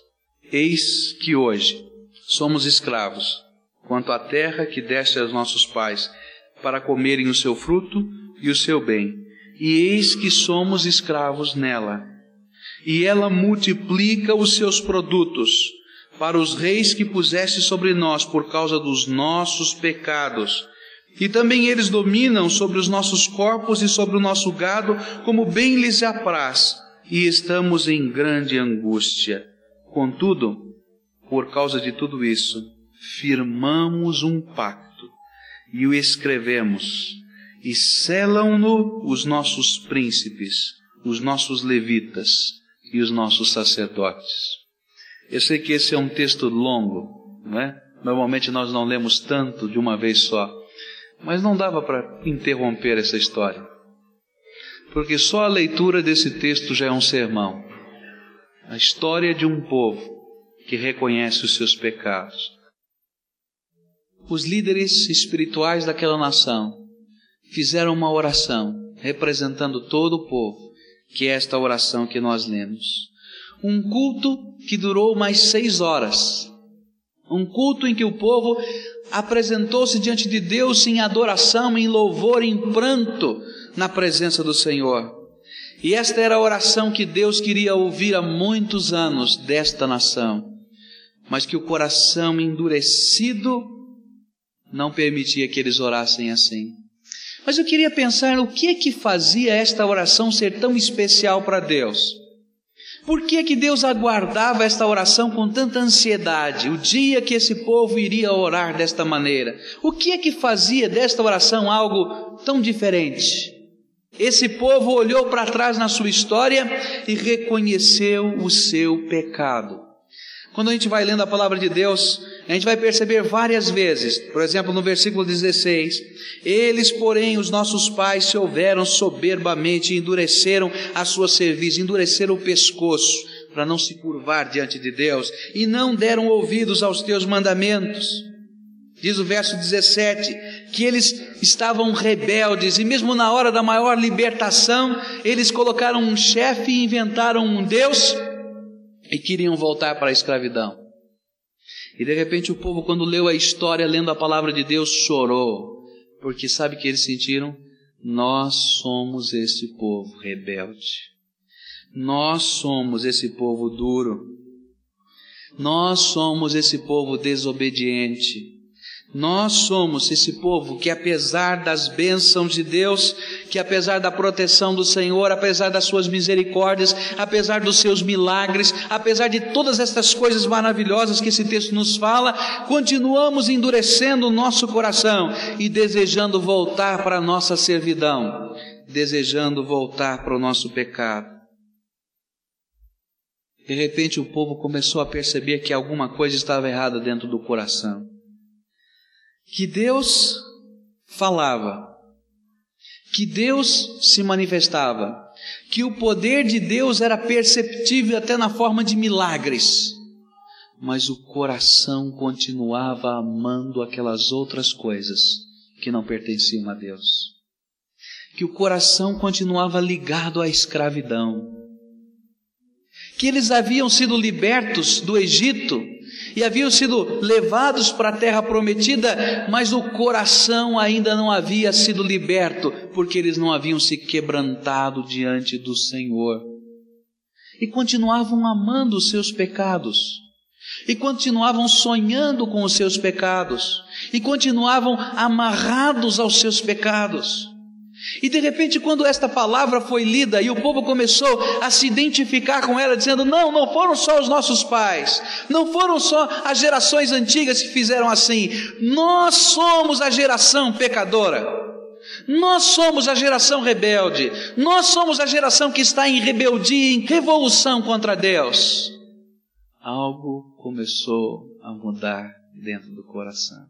Eis 0.52 1.14
que 1.22 1.36
hoje 1.36 1.84
somos 2.28 2.66
escravos, 2.66 3.42
quanto 3.88 4.12
à 4.12 4.20
terra 4.20 4.66
que 4.66 4.82
deste 4.82 5.18
aos 5.18 5.34
nossos 5.34 5.66
pais, 5.66 6.10
para 6.62 6.82
comerem 6.82 7.28
o 7.28 7.36
seu 7.36 7.56
fruto 7.56 8.08
e 8.42 8.50
o 8.50 8.56
seu 8.56 8.84
bem. 8.84 9.16
E 9.60 9.74
eis 9.74 10.16
que 10.16 10.32
somos 10.32 10.86
escravos 10.86 11.56
nela. 11.56 12.04
E 12.86 13.06
ela 13.06 13.30
multiplica 13.30 14.34
os 14.36 14.56
seus 14.56 14.80
produtos 14.80 15.70
para 16.18 16.38
os 16.38 16.56
reis 16.56 16.94
que 16.94 17.06
puseste 17.06 17.62
sobre 17.62 17.94
nós 17.94 18.24
por 18.24 18.52
causa 18.52 18.80
dos 18.80 19.08
nossos 19.08 19.74
pecados. 19.74 20.68
E 21.20 21.28
também 21.28 21.68
eles 21.68 21.90
dominam 21.90 22.50
sobre 22.50 22.78
os 22.78 22.88
nossos 22.88 23.28
corpos 23.28 23.82
e 23.82 23.90
sobre 23.90 24.16
o 24.16 24.20
nosso 24.20 24.52
gado, 24.52 24.96
como 25.26 25.46
bem 25.46 25.76
lhes 25.76 26.04
apraz, 26.04 26.78
e 27.10 27.28
estamos 27.28 27.88
em 27.88 28.10
grande 28.10 28.58
angústia. 28.58 29.46
Contudo, 29.92 30.58
por 31.30 31.52
causa 31.52 31.82
de 31.82 31.92
tudo 31.92 32.24
isso, 32.24 32.64
firmamos 33.20 34.24
um 34.24 34.40
pacto 34.40 34.91
e 35.74 35.88
o 35.88 35.94
escrevemos, 35.94 37.16
e 37.64 37.74
selam-no 37.74 39.06
os 39.06 39.26
nossos 39.26 39.78
príncipes, 39.78 40.74
os 41.06 41.20
nossos 41.20 41.64
levitas 41.64 42.60
e 42.92 43.00
os 43.00 43.12
nossos 43.12 43.52
sacerdotes. 43.52 44.32
Eu 45.30 45.40
sei 45.40 45.60
que 45.60 45.74
esse 45.74 45.96
é 45.96 45.98
um 45.98 46.10
texto 46.10 46.50
longo, 46.50 47.42
não 47.46 47.60
é? 47.60 47.82
Normalmente 48.04 48.52
nós 48.52 48.74
não 48.74 48.84
lemos 48.84 49.20
tanto 49.20 49.70
de 49.70 49.78
uma 49.78 49.96
vez 49.96 50.22
só, 50.22 50.52
mas 51.24 51.42
não 51.42 51.56
dava 51.56 51.82
para 51.82 52.22
interromper 52.26 52.98
essa 52.98 53.16
história, 53.16 53.66
porque 54.92 55.18
só 55.18 55.46
a 55.46 55.48
leitura 55.48 56.02
desse 56.02 56.40
texto 56.40 56.74
já 56.74 56.88
é 56.88 56.92
um 56.92 57.02
sermão. 57.02 57.64
A 58.68 58.76
história 58.76 59.34
de 59.34 59.46
um 59.46 59.62
povo 59.62 60.22
que 60.68 60.76
reconhece 60.76 61.46
os 61.46 61.56
seus 61.56 61.76
pecados, 61.76 62.52
os 64.30 64.46
líderes 64.46 65.10
espirituais 65.10 65.86
daquela 65.86 66.18
nação 66.18 66.74
fizeram 67.52 67.94
uma 67.94 68.12
oração 68.12 68.74
representando 68.98 69.88
todo 69.88 70.14
o 70.14 70.28
povo, 70.28 70.72
que 71.16 71.28
é 71.28 71.32
esta 71.32 71.58
oração 71.58 72.08
que 72.08 72.22
nós 72.22 72.46
lemos. 72.48 73.10
Um 73.64 73.82
culto 73.82 74.38
que 74.68 74.78
durou 74.78 75.16
mais 75.16 75.40
seis 75.40 75.82
horas. 75.82 76.52
Um 77.30 77.46
culto 77.46 77.88
em 77.88 77.96
que 77.96 78.04
o 78.04 78.18
povo 78.18 78.58
apresentou-se 79.12 80.00
diante 80.00 80.30
de 80.30 80.40
Deus 80.40 80.86
em 80.86 81.00
adoração, 81.00 81.78
em 81.78 81.88
louvor, 81.88 82.44
em 82.44 82.72
pranto 82.72 83.42
na 83.76 83.90
presença 83.90 84.44
do 84.44 84.54
Senhor. 84.54 85.12
E 85.84 85.96
esta 85.96 86.22
era 86.22 86.36
a 86.36 86.40
oração 86.40 86.92
que 86.92 87.06
Deus 87.06 87.42
queria 87.42 87.74
ouvir 87.74 88.16
há 88.16 88.22
muitos 88.22 88.94
anos 88.94 89.36
desta 89.36 89.88
nação, 89.88 90.46
mas 91.30 91.46
que 91.46 91.56
o 91.56 91.62
coração 91.62 92.40
endurecido 92.40 93.81
não 94.72 94.92
permitia 94.92 95.48
que 95.48 95.60
eles 95.60 95.80
orassem 95.80 96.32
assim. 96.32 96.74
Mas 97.46 97.58
eu 97.58 97.66
queria 97.66 97.90
pensar 97.90 98.38
no 98.38 98.48
que 98.48 98.68
é 98.68 98.76
que 98.76 98.92
fazia 98.92 99.54
esta 99.54 99.86
oração 99.86 100.32
ser 100.32 100.60
tão 100.60 100.76
especial 100.76 101.42
para 101.42 101.60
Deus. 101.60 102.22
Por 103.06 103.26
que 103.26 103.44
que 103.44 103.56
Deus 103.56 103.84
aguardava 103.84 104.64
esta 104.64 104.86
oração 104.86 105.32
com 105.32 105.50
tanta 105.50 105.80
ansiedade, 105.80 106.70
o 106.70 106.78
dia 106.78 107.20
que 107.20 107.34
esse 107.34 107.64
povo 107.66 107.98
iria 107.98 108.32
orar 108.32 108.78
desta 108.78 109.04
maneira? 109.04 109.60
O 109.82 109.92
que 109.92 110.12
é 110.12 110.18
que 110.20 110.32
fazia 110.32 110.88
desta 110.88 111.24
oração 111.24 111.72
algo 111.72 112.38
tão 112.46 112.62
diferente? 112.62 113.62
Esse 114.20 114.48
povo 114.48 114.92
olhou 114.92 115.26
para 115.28 115.46
trás 115.46 115.80
na 115.80 115.88
sua 115.88 116.10
história 116.10 116.70
e 117.08 117.16
reconheceu 117.16 118.38
o 118.38 118.50
seu 118.50 119.08
pecado. 119.08 119.82
Quando 120.54 120.70
a 120.70 120.74
gente 120.74 120.90
vai 120.90 121.04
lendo 121.06 121.24
a 121.24 121.28
palavra 121.28 121.58
de 121.58 121.70
Deus, 121.70 122.22
a 122.48 122.54
gente 122.54 122.66
vai 122.66 122.76
perceber 122.76 123.22
várias 123.22 123.70
vezes, 123.70 124.18
por 124.32 124.42
exemplo, 124.42 124.74
no 124.74 124.82
versículo 124.82 125.24
16: 125.24 126.02
Eles, 126.44 126.92
porém, 126.92 127.38
os 127.38 127.50
nossos 127.50 127.90
pais 127.90 128.26
se 128.26 128.38
houveram 128.38 128.84
soberbamente 128.84 129.96
endureceram 129.96 130.72
a 130.94 131.06
sua 131.06 131.28
cerviz, 131.28 131.78
endureceram 131.78 132.34
o 132.36 132.42
pescoço, 132.42 133.26
para 133.54 133.66
não 133.66 133.78
se 133.78 133.96
curvar 133.96 134.50
diante 134.50 134.80
de 134.80 134.92
Deus, 134.92 135.32
e 135.54 135.68
não 135.68 135.96
deram 135.96 136.28
ouvidos 136.28 136.82
aos 136.82 137.02
teus 137.02 137.26
mandamentos. 137.26 138.32
Diz 139.02 139.18
o 139.18 139.26
verso 139.26 139.56
17 139.56 140.72
que 140.72 140.84
eles 140.84 141.12
estavam 141.42 141.92
rebeldes 141.92 142.78
e, 142.78 142.86
mesmo 142.86 143.16
na 143.16 143.34
hora 143.34 143.52
da 143.52 143.64
maior 143.64 143.98
libertação, 143.98 144.96
eles 145.26 145.50
colocaram 145.50 146.00
um 146.00 146.16
chefe 146.16 146.72
e 146.72 146.84
inventaram 146.84 147.44
um 147.44 147.64
Deus 147.64 148.16
e 149.10 149.18
queriam 149.18 149.56
voltar 149.56 149.96
para 149.96 150.10
a 150.10 150.12
escravidão. 150.12 150.81
E 152.02 152.04
de 152.04 152.16
repente 152.16 152.52
o 152.52 152.56
povo, 152.56 152.82
quando 152.82 153.06
leu 153.06 153.28
a 153.28 153.34
história, 153.36 153.86
lendo 153.86 154.10
a 154.10 154.16
palavra 154.16 154.52
de 154.52 154.64
Deus, 154.64 154.90
chorou, 154.90 155.86
porque 156.20 156.50
sabe 156.50 156.76
que 156.78 156.88
eles 156.88 157.06
sentiram? 157.06 157.56
Nós 158.04 158.56
somos 158.82 159.34
esse 159.34 159.78
povo 159.78 160.18
rebelde. 160.18 161.12
Nós 161.94 162.42
somos 162.42 163.06
esse 163.06 163.36
povo 163.36 163.70
duro. 163.70 164.36
Nós 165.60 166.00
somos 166.00 166.56
esse 166.56 166.80
povo 166.80 167.18
desobediente. 167.18 168.60
Nós 169.14 169.54
somos 169.54 170.10
esse 170.10 170.40
povo 170.40 170.78
que, 170.78 170.90
apesar 170.90 171.66
das 171.66 171.90
bênçãos 171.90 172.54
de 172.54 172.64
Deus, 172.64 173.14
que 173.50 173.60
apesar 173.60 174.00
da 174.00 174.10
proteção 174.10 174.74
do 174.74 174.86
Senhor, 174.86 175.34
apesar 175.34 175.68
das 175.68 175.84
suas 175.84 176.08
misericórdias, 176.08 176.96
apesar 177.18 177.60
dos 177.60 177.78
seus 177.78 178.02
milagres, 178.02 178.74
apesar 178.90 179.28
de 179.28 179.42
todas 179.52 179.82
estas 179.82 180.14
coisas 180.14 180.46
maravilhosas 180.46 181.20
que 181.20 181.28
esse 181.28 181.44
texto 181.44 181.76
nos 181.76 181.98
fala, 181.98 182.32
continuamos 182.70 183.50
endurecendo 183.50 184.28
o 184.28 184.32
nosso 184.32 184.66
coração 184.66 185.30
e 185.60 185.68
desejando 185.68 186.40
voltar 186.40 187.04
para 187.04 187.18
a 187.18 187.22
nossa 187.22 187.58
servidão, 187.58 188.56
desejando 188.88 189.62
voltar 189.62 190.24
para 190.24 190.38
o 190.38 190.40
nosso 190.40 190.70
pecado. 190.70 191.30
De 193.68 193.74
repente 193.74 194.22
o 194.22 194.26
povo 194.26 194.56
começou 194.56 195.02
a 195.02 195.06
perceber 195.06 195.60
que 195.60 195.74
alguma 195.74 196.08
coisa 196.08 196.36
estava 196.36 196.70
errada 196.70 196.98
dentro 196.98 197.28
do 197.28 197.40
coração 197.40 198.11
que 199.52 199.68
Deus 199.68 200.38
falava, 201.06 201.88
que 203.14 203.26
Deus 203.26 204.00
se 204.02 204.24
manifestava, 204.24 205.22
que 205.70 205.84
o 205.84 205.98
poder 205.98 206.46
de 206.46 206.60
Deus 206.60 207.02
era 207.02 207.18
perceptível 207.18 208.18
até 208.18 208.38
na 208.38 208.50
forma 208.50 208.82
de 208.82 208.96
milagres, 208.96 209.94
mas 210.80 211.10
o 211.10 211.22
coração 211.24 212.12
continuava 212.12 213.18
amando 213.18 213.82
aquelas 213.82 214.32
outras 214.32 214.72
coisas 214.72 215.20
que 215.82 215.92
não 215.92 216.04
pertenciam 216.04 216.70
a 216.70 216.74
Deus. 216.74 217.36
Que 218.38 218.46
o 218.46 218.54
coração 218.54 219.20
continuava 219.20 219.82
ligado 219.82 220.42
à 220.42 220.48
escravidão. 220.48 221.58
Que 223.18 223.28
eles 223.28 223.52
haviam 223.52 223.90
sido 223.90 224.18
libertos 224.18 225.02
do 225.02 225.18
Egito 225.18 225.84
e 226.36 226.44
haviam 226.44 226.70
sido 226.70 227.20
levados 227.22 227.92
para 227.92 228.10
a 228.10 228.18
terra 228.18 228.42
prometida, 228.42 229.48
mas 229.50 229.74
o 229.74 229.84
coração 229.92 230.80
ainda 230.80 231.16
não 231.16 231.32
havia 231.32 231.72
sido 231.74 232.04
liberto, 232.04 232.72
porque 232.94 233.18
eles 233.18 233.38
não 233.38 233.52
haviam 233.52 233.80
se 233.80 233.98
quebrantado 233.98 235.04
diante 235.04 235.58
do 235.58 235.76
Senhor. 235.76 236.42
E 237.60 237.68
continuavam 237.68 238.48
amando 238.48 238.98
os 238.98 239.10
seus 239.10 239.32
pecados, 239.32 240.20
e 240.88 240.96
continuavam 240.96 241.68
sonhando 241.68 242.48
com 242.48 242.64
os 242.64 242.74
seus 242.74 242.98
pecados, 242.98 243.84
e 244.14 244.20
continuavam 244.20 244.96
amarrados 245.00 246.20
aos 246.20 246.40
seus 246.40 246.62
pecados. 246.62 247.51
E 248.22 248.30
de 248.30 248.40
repente, 248.40 248.80
quando 248.80 249.06
esta 249.06 249.30
palavra 249.30 249.80
foi 249.80 250.04
lida 250.04 250.42
e 250.42 250.50
o 250.50 250.62
povo 250.62 250.84
começou 250.84 251.40
a 251.62 251.70
se 251.70 251.86
identificar 251.88 252.66
com 252.66 252.80
ela, 252.80 252.98
dizendo: 252.98 253.24
Não, 253.24 253.52
não 253.52 253.72
foram 253.72 253.96
só 253.96 254.20
os 254.20 254.28
nossos 254.28 254.64
pais, 254.64 255.22
não 255.50 255.72
foram 255.72 256.00
só 256.00 256.28
as 256.44 256.58
gerações 256.58 257.12
antigas 257.12 257.62
que 257.62 257.70
fizeram 257.70 258.10
assim, 258.10 258.50
nós 258.80 259.36
somos 259.36 260.02
a 260.02 260.10
geração 260.10 260.74
pecadora. 260.74 261.62
Nós 262.28 262.64
somos 262.64 263.08
a 263.08 263.14
geração 263.14 263.62
rebelde. 263.62 264.32
Nós 264.58 264.88
somos 264.88 265.20
a 265.20 265.26
geração 265.26 265.72
que 265.72 265.82
está 265.82 266.10
em 266.10 266.20
rebeldia, 266.20 266.96
em 266.96 267.00
revolução 267.02 267.82
contra 267.82 268.16
Deus. 268.16 268.92
Algo 269.80 270.56
começou 270.58 271.46
a 271.62 271.72
mudar 271.72 272.32
dentro 272.56 272.92
do 272.92 273.04
coração. 273.04 273.66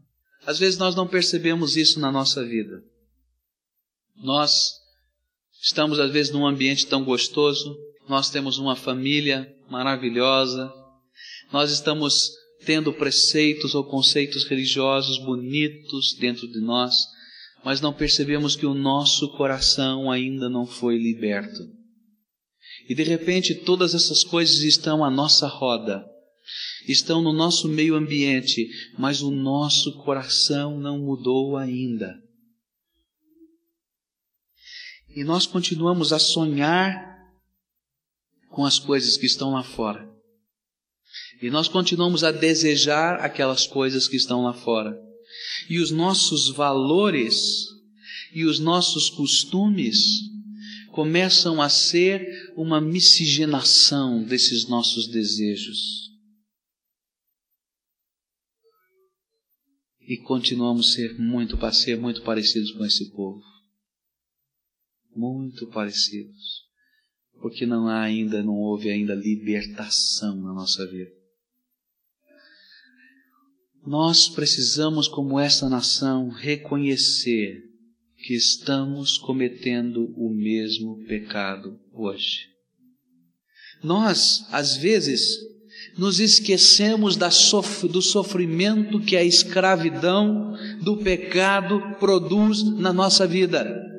Às 0.45 0.57
vezes 0.57 0.77
nós 0.79 0.95
não 0.95 1.07
percebemos 1.07 1.75
isso 1.75 1.99
na 1.99 2.11
nossa 2.11 2.43
vida. 2.43 2.81
Nós 4.21 4.79
estamos 5.61 5.99
às 5.99 6.11
vezes 6.11 6.31
num 6.31 6.45
ambiente 6.45 6.85
tão 6.85 7.03
gostoso, 7.03 7.75
nós 8.07 8.29
temos 8.29 8.57
uma 8.57 8.75
família 8.75 9.51
maravilhosa, 9.69 10.71
nós 11.51 11.71
estamos 11.71 12.31
tendo 12.65 12.93
preceitos 12.93 13.73
ou 13.73 13.83
conceitos 13.83 14.45
religiosos 14.45 15.17
bonitos 15.19 16.15
dentro 16.19 16.47
de 16.47 16.59
nós, 16.59 16.95
mas 17.63 17.81
não 17.81 17.93
percebemos 17.93 18.55
que 18.55 18.65
o 18.65 18.73
nosso 18.73 19.29
coração 19.35 20.11
ainda 20.11 20.49
não 20.49 20.65
foi 20.65 20.97
liberto. 20.97 21.63
E 22.87 22.95
de 22.95 23.03
repente 23.03 23.55
todas 23.55 23.95
essas 23.95 24.23
coisas 24.23 24.61
estão 24.63 25.03
à 25.03 25.09
nossa 25.09 25.47
roda, 25.47 26.05
estão 26.87 27.21
no 27.21 27.33
nosso 27.33 27.67
meio 27.67 27.95
ambiente, 27.95 28.67
mas 28.97 29.21
o 29.21 29.31
nosso 29.31 29.97
coração 30.03 30.79
não 30.79 30.99
mudou 30.99 31.57
ainda. 31.57 32.15
E 35.15 35.23
nós 35.23 35.45
continuamos 35.45 36.13
a 36.13 36.19
sonhar 36.19 37.11
com 38.49 38.65
as 38.65 38.79
coisas 38.79 39.17
que 39.17 39.25
estão 39.25 39.51
lá 39.51 39.63
fora. 39.63 40.09
E 41.41 41.49
nós 41.49 41.67
continuamos 41.67 42.23
a 42.23 42.31
desejar 42.31 43.19
aquelas 43.19 43.65
coisas 43.65 44.07
que 44.07 44.15
estão 44.15 44.43
lá 44.43 44.53
fora. 44.53 44.95
E 45.69 45.79
os 45.79 45.91
nossos 45.91 46.49
valores 46.49 47.65
e 48.33 48.45
os 48.45 48.59
nossos 48.59 49.09
costumes 49.09 49.97
começam 50.91 51.61
a 51.61 51.69
ser 51.69 52.25
uma 52.55 52.79
miscigenação 52.79 54.23
desses 54.23 54.67
nossos 54.67 55.07
desejos. 55.07 56.11
E 60.01 60.17
continuamos 60.17 60.89
a 60.89 60.93
ser 60.93 61.19
muito, 61.19 61.57
ser 61.73 61.97
muito 61.97 62.21
parecidos 62.21 62.71
com 62.71 62.85
esse 62.85 63.11
povo. 63.11 63.50
Muito 65.15 65.67
parecidos. 65.67 66.61
Porque 67.41 67.65
não 67.65 67.87
há 67.87 68.01
ainda, 68.01 68.43
não 68.43 68.55
houve 68.55 68.89
ainda 68.89 69.15
libertação 69.15 70.35
na 70.41 70.53
nossa 70.53 70.85
vida. 70.85 71.11
Nós 73.85 74.29
precisamos, 74.29 75.07
como 75.07 75.39
esta 75.39 75.67
nação, 75.67 76.29
reconhecer 76.29 77.63
que 78.15 78.35
estamos 78.35 79.17
cometendo 79.17 80.13
o 80.15 80.29
mesmo 80.29 81.03
pecado 81.05 81.79
hoje. 81.91 82.47
Nós, 83.83 84.45
às 84.51 84.77
vezes, 84.77 85.39
nos 85.97 86.19
esquecemos 86.19 87.15
do 87.15 88.01
sofrimento 88.01 88.99
que 88.99 89.17
a 89.17 89.23
escravidão 89.23 90.53
do 90.83 90.97
pecado 90.97 91.81
produz 91.99 92.63
na 92.63 92.93
nossa 92.93 93.25
vida. 93.25 93.90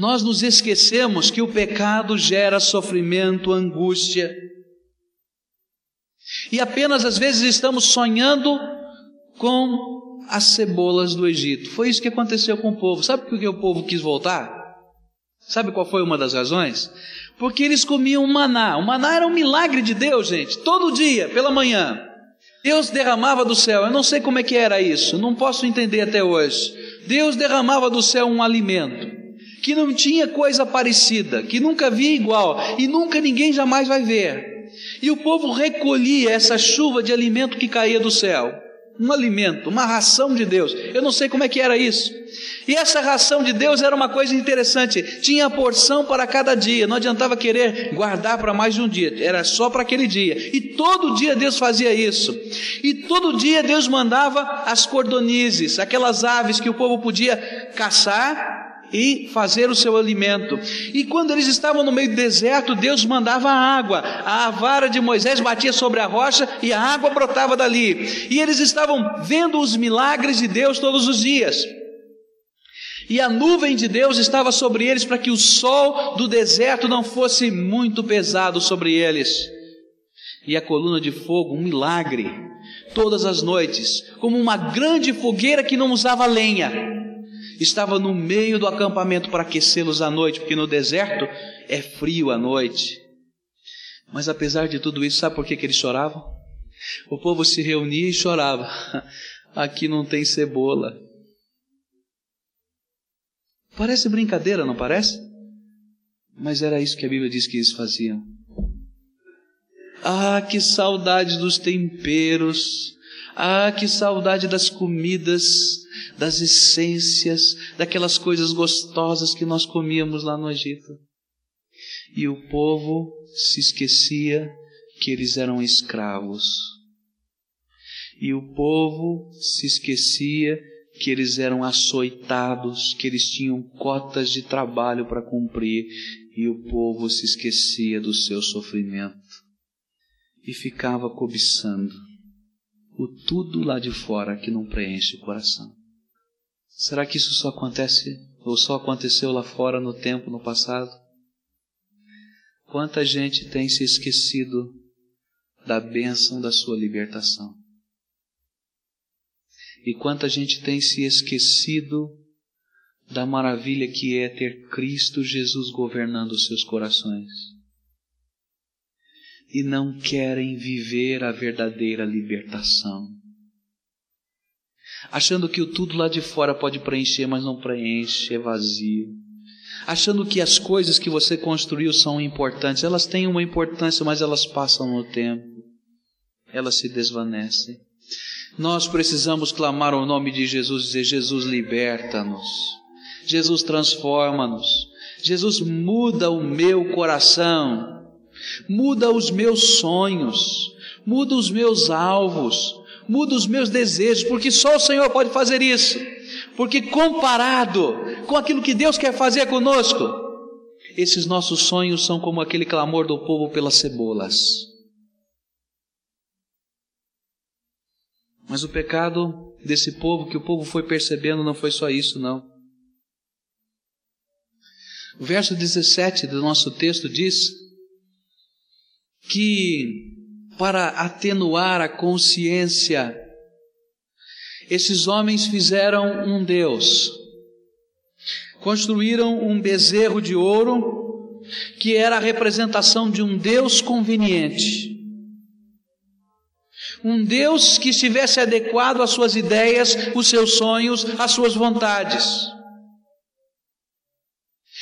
Nós 0.00 0.22
nos 0.22 0.42
esquecemos 0.42 1.30
que 1.30 1.42
o 1.42 1.48
pecado 1.48 2.16
gera 2.16 2.58
sofrimento, 2.58 3.52
angústia, 3.52 4.34
e 6.50 6.58
apenas 6.58 7.04
às 7.04 7.18
vezes 7.18 7.42
estamos 7.42 7.84
sonhando 7.84 8.58
com 9.36 10.24
as 10.26 10.44
cebolas 10.44 11.14
do 11.14 11.28
Egito. 11.28 11.68
Foi 11.72 11.90
isso 11.90 12.00
que 12.00 12.08
aconteceu 12.08 12.56
com 12.56 12.70
o 12.70 12.76
povo. 12.76 13.02
Sabe 13.02 13.28
por 13.28 13.38
que 13.38 13.46
o 13.46 13.60
povo 13.60 13.84
quis 13.84 14.00
voltar? 14.00 14.50
Sabe 15.38 15.70
qual 15.70 15.84
foi 15.84 16.02
uma 16.02 16.16
das 16.16 16.32
razões? 16.32 16.90
Porque 17.38 17.62
eles 17.62 17.84
comiam 17.84 18.26
maná. 18.26 18.78
O 18.78 18.86
maná 18.86 19.16
era 19.16 19.26
um 19.26 19.34
milagre 19.34 19.82
de 19.82 19.92
Deus, 19.92 20.28
gente. 20.28 20.56
Todo 20.60 20.94
dia, 20.94 21.28
pela 21.28 21.50
manhã. 21.50 22.00
Deus 22.64 22.88
derramava 22.88 23.44
do 23.44 23.54
céu. 23.54 23.82
Eu 23.82 23.90
não 23.90 24.02
sei 24.02 24.22
como 24.22 24.38
é 24.38 24.42
que 24.42 24.56
era 24.56 24.80
isso. 24.80 25.18
Não 25.18 25.34
posso 25.34 25.66
entender 25.66 26.00
até 26.00 26.24
hoje. 26.24 26.72
Deus 27.06 27.36
derramava 27.36 27.90
do 27.90 28.00
céu 28.00 28.26
um 28.26 28.42
alimento 28.42 29.19
que 29.62 29.74
não 29.74 29.92
tinha 29.92 30.26
coisa 30.26 30.64
parecida, 30.64 31.42
que 31.42 31.60
nunca 31.60 31.90
vi 31.90 32.14
igual 32.14 32.58
e 32.78 32.86
nunca 32.86 33.20
ninguém 33.20 33.52
jamais 33.52 33.88
vai 33.88 34.02
ver. 34.02 34.50
E 35.02 35.10
o 35.10 35.16
povo 35.16 35.52
recolhia 35.52 36.30
essa 36.30 36.56
chuva 36.58 37.02
de 37.02 37.12
alimento 37.12 37.56
que 37.56 37.68
caía 37.68 38.00
do 38.00 38.10
céu. 38.10 38.52
Um 38.98 39.12
alimento, 39.12 39.70
uma 39.70 39.86
ração 39.86 40.34
de 40.34 40.44
Deus. 40.44 40.74
Eu 40.92 41.00
não 41.00 41.10
sei 41.10 41.26
como 41.26 41.42
é 41.42 41.48
que 41.48 41.58
era 41.58 41.74
isso. 41.74 42.12
E 42.68 42.74
essa 42.74 43.00
ração 43.00 43.42
de 43.42 43.50
Deus 43.50 43.80
era 43.80 43.96
uma 43.96 44.10
coisa 44.10 44.34
interessante. 44.34 45.02
Tinha 45.22 45.48
porção 45.48 46.04
para 46.04 46.26
cada 46.26 46.54
dia. 46.54 46.86
Não 46.86 46.96
adiantava 46.96 47.34
querer 47.34 47.94
guardar 47.94 48.36
para 48.36 48.52
mais 48.52 48.74
de 48.74 48.82
um 48.82 48.88
dia. 48.88 49.24
Era 49.24 49.42
só 49.42 49.70
para 49.70 49.80
aquele 49.80 50.06
dia. 50.06 50.54
E 50.54 50.60
todo 50.60 51.14
dia 51.14 51.34
Deus 51.34 51.56
fazia 51.56 51.94
isso. 51.94 52.38
E 52.82 52.92
todo 52.92 53.38
dia 53.38 53.62
Deus 53.62 53.88
mandava 53.88 54.42
as 54.66 54.84
cordonizes, 54.84 55.78
aquelas 55.78 56.22
aves 56.22 56.60
que 56.60 56.68
o 56.68 56.74
povo 56.74 56.98
podia 56.98 57.38
caçar 57.74 58.59
e 58.92 59.28
fazer 59.32 59.70
o 59.70 59.74
seu 59.74 59.96
alimento. 59.96 60.58
E 60.92 61.04
quando 61.04 61.30
eles 61.30 61.46
estavam 61.46 61.82
no 61.82 61.92
meio 61.92 62.10
do 62.10 62.16
deserto, 62.16 62.74
Deus 62.74 63.04
mandava 63.04 63.50
água. 63.50 64.00
A 64.00 64.50
vara 64.50 64.88
de 64.88 65.00
Moisés 65.00 65.40
batia 65.40 65.72
sobre 65.72 66.00
a 66.00 66.06
rocha 66.06 66.48
e 66.62 66.72
a 66.72 66.80
água 66.80 67.10
brotava 67.10 67.56
dali. 67.56 68.28
E 68.30 68.40
eles 68.40 68.58
estavam 68.58 69.22
vendo 69.24 69.60
os 69.60 69.76
milagres 69.76 70.38
de 70.38 70.48
Deus 70.48 70.78
todos 70.78 71.08
os 71.08 71.20
dias. 71.20 71.64
E 73.08 73.20
a 73.20 73.28
nuvem 73.28 73.74
de 73.74 73.88
Deus 73.88 74.18
estava 74.18 74.52
sobre 74.52 74.86
eles 74.86 75.04
para 75.04 75.18
que 75.18 75.30
o 75.30 75.36
sol 75.36 76.16
do 76.16 76.28
deserto 76.28 76.86
não 76.86 77.02
fosse 77.02 77.50
muito 77.50 78.04
pesado 78.04 78.60
sobre 78.60 78.94
eles. 78.94 79.50
E 80.46 80.56
a 80.56 80.62
coluna 80.62 81.00
de 81.00 81.10
fogo, 81.10 81.54
um 81.54 81.60
milagre, 81.60 82.30
todas 82.94 83.24
as 83.24 83.42
noites, 83.42 84.02
como 84.20 84.38
uma 84.38 84.56
grande 84.56 85.12
fogueira 85.12 85.62
que 85.62 85.76
não 85.76 85.90
usava 85.90 86.24
lenha 86.24 86.99
estava 87.62 87.98
no 87.98 88.14
meio 88.14 88.58
do 88.58 88.66
acampamento 88.66 89.30
para 89.30 89.42
aquecê-los 89.42 90.00
à 90.00 90.10
noite, 90.10 90.40
porque 90.40 90.56
no 90.56 90.66
deserto 90.66 91.26
é 91.68 91.82
frio 91.82 92.30
à 92.30 92.38
noite. 92.38 92.98
Mas 94.12 94.28
apesar 94.28 94.66
de 94.66 94.78
tudo 94.78 95.04
isso, 95.04 95.18
sabe 95.18 95.36
por 95.36 95.44
que, 95.44 95.56
que 95.56 95.66
eles 95.66 95.76
choravam? 95.76 96.24
O 97.10 97.18
povo 97.18 97.44
se 97.44 97.62
reunia 97.62 98.08
e 98.08 98.12
chorava. 98.12 98.66
Aqui 99.54 99.88
não 99.88 100.04
tem 100.04 100.24
cebola. 100.24 100.96
Parece 103.76 104.08
brincadeira, 104.08 104.64
não 104.64 104.74
parece? 104.74 105.18
Mas 106.36 106.62
era 106.62 106.80
isso 106.80 106.96
que 106.96 107.04
a 107.04 107.08
Bíblia 107.08 107.30
diz 107.30 107.46
que 107.46 107.58
eles 107.58 107.72
faziam. 107.72 108.22
Ah, 110.02 110.40
que 110.40 110.60
saudade 110.60 111.38
dos 111.38 111.58
temperos. 111.58 112.96
Ah, 113.34 113.72
que 113.72 113.86
saudade 113.86 114.48
das 114.48 114.68
comidas 114.68 115.80
das 116.16 116.40
essências, 116.40 117.54
daquelas 117.76 118.18
coisas 118.18 118.52
gostosas 118.52 119.34
que 119.34 119.44
nós 119.44 119.64
comíamos 119.64 120.22
lá 120.22 120.36
no 120.36 120.50
Egito. 120.50 120.98
E 122.14 122.28
o 122.28 122.48
povo 122.48 123.12
se 123.34 123.60
esquecia 123.60 124.52
que 125.00 125.10
eles 125.10 125.36
eram 125.36 125.62
escravos. 125.62 126.44
E 128.20 128.34
o 128.34 128.54
povo 128.54 129.32
se 129.32 129.66
esquecia 129.66 130.60
que 131.00 131.10
eles 131.10 131.38
eram 131.38 131.64
açoitados, 131.64 132.94
que 132.94 133.06
eles 133.06 133.30
tinham 133.30 133.62
cotas 133.62 134.30
de 134.30 134.42
trabalho 134.42 135.06
para 135.06 135.22
cumprir, 135.22 135.86
e 136.36 136.46
o 136.48 136.62
povo 136.64 137.08
se 137.08 137.24
esquecia 137.24 138.00
do 138.00 138.12
seu 138.12 138.42
sofrimento 138.42 139.18
e 140.46 140.52
ficava 140.52 141.08
cobiçando 141.08 142.09
o 143.02 143.08
tudo 143.08 143.62
lá 143.62 143.78
de 143.78 143.90
fora 143.90 144.36
que 144.36 144.50
não 144.50 144.66
preenche 144.66 145.16
o 145.16 145.20
coração. 145.20 145.74
Será 146.68 147.06
que 147.06 147.16
isso 147.16 147.32
só 147.32 147.48
acontece 147.48 148.14
ou 148.40 148.58
só 148.58 148.74
aconteceu 148.74 149.32
lá 149.32 149.42
fora 149.42 149.80
no 149.80 149.94
tempo, 149.94 150.30
no 150.30 150.38
passado? 150.38 150.90
Quanta 152.66 153.02
gente 153.02 153.48
tem 153.48 153.70
se 153.70 153.82
esquecido 153.82 154.74
da 155.66 155.80
bênção 155.80 156.42
da 156.42 156.52
sua 156.52 156.76
libertação? 156.76 157.54
E 159.86 159.94
quanta 159.94 160.28
gente 160.28 160.62
tem 160.62 160.78
se 160.78 161.02
esquecido 161.02 162.06
da 163.10 163.24
maravilha 163.24 163.90
que 163.90 164.18
é 164.18 164.28
ter 164.28 164.68
Cristo 164.68 165.24
Jesus 165.24 165.70
governando 165.70 166.32
os 166.32 166.46
seus 166.46 166.62
corações? 166.64 167.30
E 169.52 169.62
não 169.62 169.98
querem 169.98 170.56
viver 170.56 171.24
a 171.24 171.32
verdadeira 171.32 172.04
libertação 172.04 173.20
achando 175.10 175.48
que 175.48 175.60
o 175.60 175.72
tudo 175.72 175.96
lá 175.96 176.08
de 176.08 176.20
fora 176.20 176.54
pode 176.54 176.78
preencher, 176.78 177.26
mas 177.26 177.44
não 177.44 177.60
preenche, 177.60 178.34
é 178.34 178.38
vazio. 178.38 179.08
Achando 179.86 180.26
que 180.26 180.40
as 180.40 180.58
coisas 180.58 180.98
que 180.98 181.08
você 181.08 181.36
construiu 181.36 181.92
são 181.92 182.20
importantes, 182.20 182.84
elas 182.84 183.06
têm 183.06 183.26
uma 183.26 183.42
importância, 183.42 184.04
mas 184.04 184.20
elas 184.20 184.46
passam 184.46 184.88
no 184.88 185.04
tempo, 185.04 185.44
elas 186.52 186.76
se 186.76 186.88
desvanecem. 186.88 187.78
Nós 188.58 188.86
precisamos 188.86 189.52
clamar 189.52 189.94
o 189.94 190.04
nome 190.04 190.30
de 190.32 190.46
Jesus, 190.46 190.84
dizer: 190.84 191.04
Jesus, 191.04 191.44
liberta-nos. 191.44 192.46
Jesus 193.24 193.62
transforma-nos. 193.62 194.88
Jesus 195.22 195.60
muda 195.60 196.30
o 196.30 196.42
meu 196.42 196.92
coração, 196.92 197.99
muda 198.68 199.10
os 199.10 199.30
meus 199.30 199.78
sonhos, 199.78 200.74
muda 201.04 201.34
os 201.34 201.50
meus 201.50 201.90
alvos, 201.90 202.74
muda 203.08 203.34
os 203.34 203.46
meus 203.46 203.68
desejos, 203.68 204.24
porque 204.24 204.50
só 204.50 204.76
o 204.76 204.80
Senhor 204.80 205.10
pode 205.10 205.30
fazer 205.30 205.60
isso. 205.60 205.98
Porque 206.56 206.82
comparado 206.82 207.94
com 208.26 208.36
aquilo 208.36 208.62
que 208.62 208.74
Deus 208.74 208.96
quer 208.96 209.12
fazer 209.12 209.46
conosco, 209.46 210.04
esses 210.96 211.26
nossos 211.26 211.60
sonhos 211.60 212.04
são 212.04 212.20
como 212.20 212.40
aquele 212.40 212.64
clamor 212.64 213.06
do 213.06 213.18
povo 213.18 213.50
pelas 213.50 213.74
cebolas. 213.74 214.36
Mas 218.48 218.64
o 218.64 218.68
pecado 218.68 219.54
desse 219.64 219.92
povo, 219.92 220.28
que 220.28 220.36
o 220.36 220.40
povo 220.40 220.64
foi 220.64 220.82
percebendo, 220.82 221.44
não 221.44 221.54
foi 221.54 221.70
só 221.70 221.88
isso, 221.88 222.18
não. 222.18 222.48
O 225.20 225.24
verso 225.24 225.54
17 225.54 226.26
do 226.26 226.40
nosso 226.40 226.70
texto 226.70 227.08
diz 227.08 227.69
que 229.28 230.10
para 230.58 230.88
atenuar 230.88 231.80
a 231.80 231.88
consciência, 231.88 233.18
esses 234.68 235.08
homens 235.08 235.46
fizeram 235.46 236.26
um 236.26 236.44
Deus. 236.44 237.10
Construíram 238.60 239.42
um 239.42 239.60
bezerro 239.60 240.20
de 240.20 240.34
ouro 240.34 241.42
que 241.78 241.96
era 241.96 242.16
a 242.16 242.20
representação 242.20 243.10
de 243.10 243.22
um 243.22 243.36
Deus 243.36 243.80
conveniente. 243.80 244.90
Um 247.02 247.24
Deus 247.24 247.78
que 247.78 247.88
estivesse 247.88 248.38
adequado 248.38 249.00
às 249.00 249.10
suas 249.10 249.34
ideias, 249.34 249.96
os 250.14 250.28
seus 250.28 250.58
sonhos, 250.58 251.06
às 251.18 251.30
suas 251.30 251.54
vontades. 251.54 252.50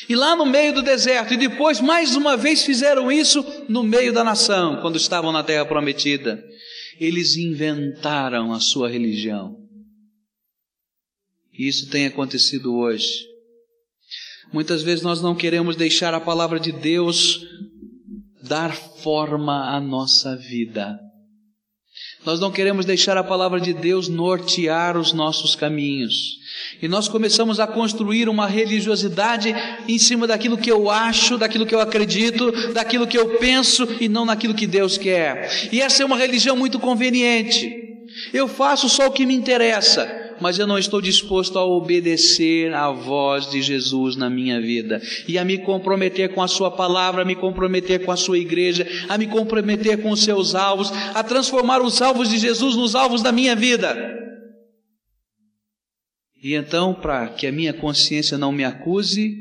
E 0.09 0.17
lá 0.17 0.35
no 0.35 0.47
meio 0.47 0.73
do 0.73 0.83
deserto, 0.83 1.35
e 1.35 1.37
depois 1.37 1.81
mais 1.81 2.17
uma 2.17 2.37
vez 2.37 2.63
fizeram 2.65 3.13
isso 3.13 3.45
no 3.69 3.83
meio 3.83 4.13
da 4.13 4.25
nação, 4.25 4.81
quando 4.81 4.97
estavam 4.97 5.31
na 5.31 5.43
terra 5.43 5.67
prometida. 5.67 6.43
Eles 6.99 7.37
inventaram 7.37 8.53
a 8.53 8.61
sua 8.61 8.89
religião. 8.89 9.57
E 11.53 11.69
isso 11.69 11.91
tem 11.91 12.07
acontecido 12.07 12.75
hoje. 12.75 13.27
Muitas 14.53 14.83
vezes 14.83 15.05
nós 15.05 15.21
não 15.21 15.35
queremos 15.35 15.77
deixar 15.77 16.15
a 16.15 16.21
palavra 16.21 16.59
de 16.59 16.73
Deus 16.73 17.47
dar 18.43 18.75
forma 18.75 19.77
à 19.77 19.81
nossa 19.81 20.35
vida. 20.37 20.99
Nós 22.25 22.41
não 22.41 22.51
queremos 22.51 22.85
deixar 22.85 23.17
a 23.17 23.25
palavra 23.25 23.61
de 23.61 23.73
Deus 23.73 24.09
nortear 24.09 24.97
os 24.97 25.13
nossos 25.13 25.55
caminhos. 25.55 26.39
E 26.83 26.89
nós 26.89 27.09
começamos 27.09 27.61
a 27.61 27.67
construir 27.67 28.29
uma 28.29 28.47
religiosidade 28.47 29.55
em 29.87 29.99
cima 29.99 30.27
daquilo 30.27 30.59
que 30.59 30.71
eu 30.71 30.91
acho, 30.91 31.39
daquilo 31.39 31.65
que 31.65 31.75
eu 31.75 31.81
acredito, 31.81 32.73
daquilo 32.73 33.07
que 33.07 33.17
eu 33.17 33.39
penso 33.39 33.89
e 34.01 34.09
não 34.09 34.25
naquilo 34.25 34.55
que 34.55 34.67
Deus 34.67 34.99
quer. 34.99 35.69
E 35.73 35.81
essa 35.81 36.03
é 36.03 36.07
uma 36.07 36.17
religião 36.17 36.57
muito 36.57 36.79
conveniente. 36.79 37.71
Eu 38.33 38.49
faço 38.49 38.89
só 38.89 39.07
o 39.07 39.13
que 39.13 39.25
me 39.25 39.35
interessa 39.35 40.28
mas 40.41 40.59
eu 40.59 40.67
não 40.67 40.79
estou 40.79 41.01
disposto 41.01 41.59
a 41.59 41.65
obedecer 41.65 42.73
à 42.75 42.91
voz 42.91 43.51
de 43.51 43.61
Jesus 43.63 44.17
na 44.17 44.29
minha 44.29 44.61
vida 44.61 45.01
e 45.27 45.39
a 45.39 45.45
me 45.45 45.59
comprometer 45.59 46.33
com 46.35 46.43
a 46.43 46.49
Sua 46.49 46.71
palavra, 46.71 47.23
a 47.23 47.25
me 47.25 47.35
comprometer 47.35 48.05
com 48.05 48.13
a 48.13 48.17
Sua 48.17 48.39
igreja, 48.39 48.87
a 49.09 49.19
me 49.19 49.27
comprometer 49.27 50.03
com 50.03 50.11
os 50.11 50.23
seus 50.23 50.55
alvos, 50.55 50.91
a 51.15 51.23
transformar 51.23 51.83
os 51.83 52.01
alvos 52.03 52.29
de 52.29 52.39
Jesus 52.39 52.77
nos 52.77 52.95
alvos 52.95 53.23
da 53.23 53.33
minha 53.33 53.55
vida. 53.55 54.17
E 56.43 56.55
então, 56.55 56.95
para 56.95 57.29
que 57.29 57.47
a 57.47 57.53
minha 57.53 57.73
consciência 57.73 58.39
não 58.39 58.53
me 58.53 58.65
acuse, 58.65 59.37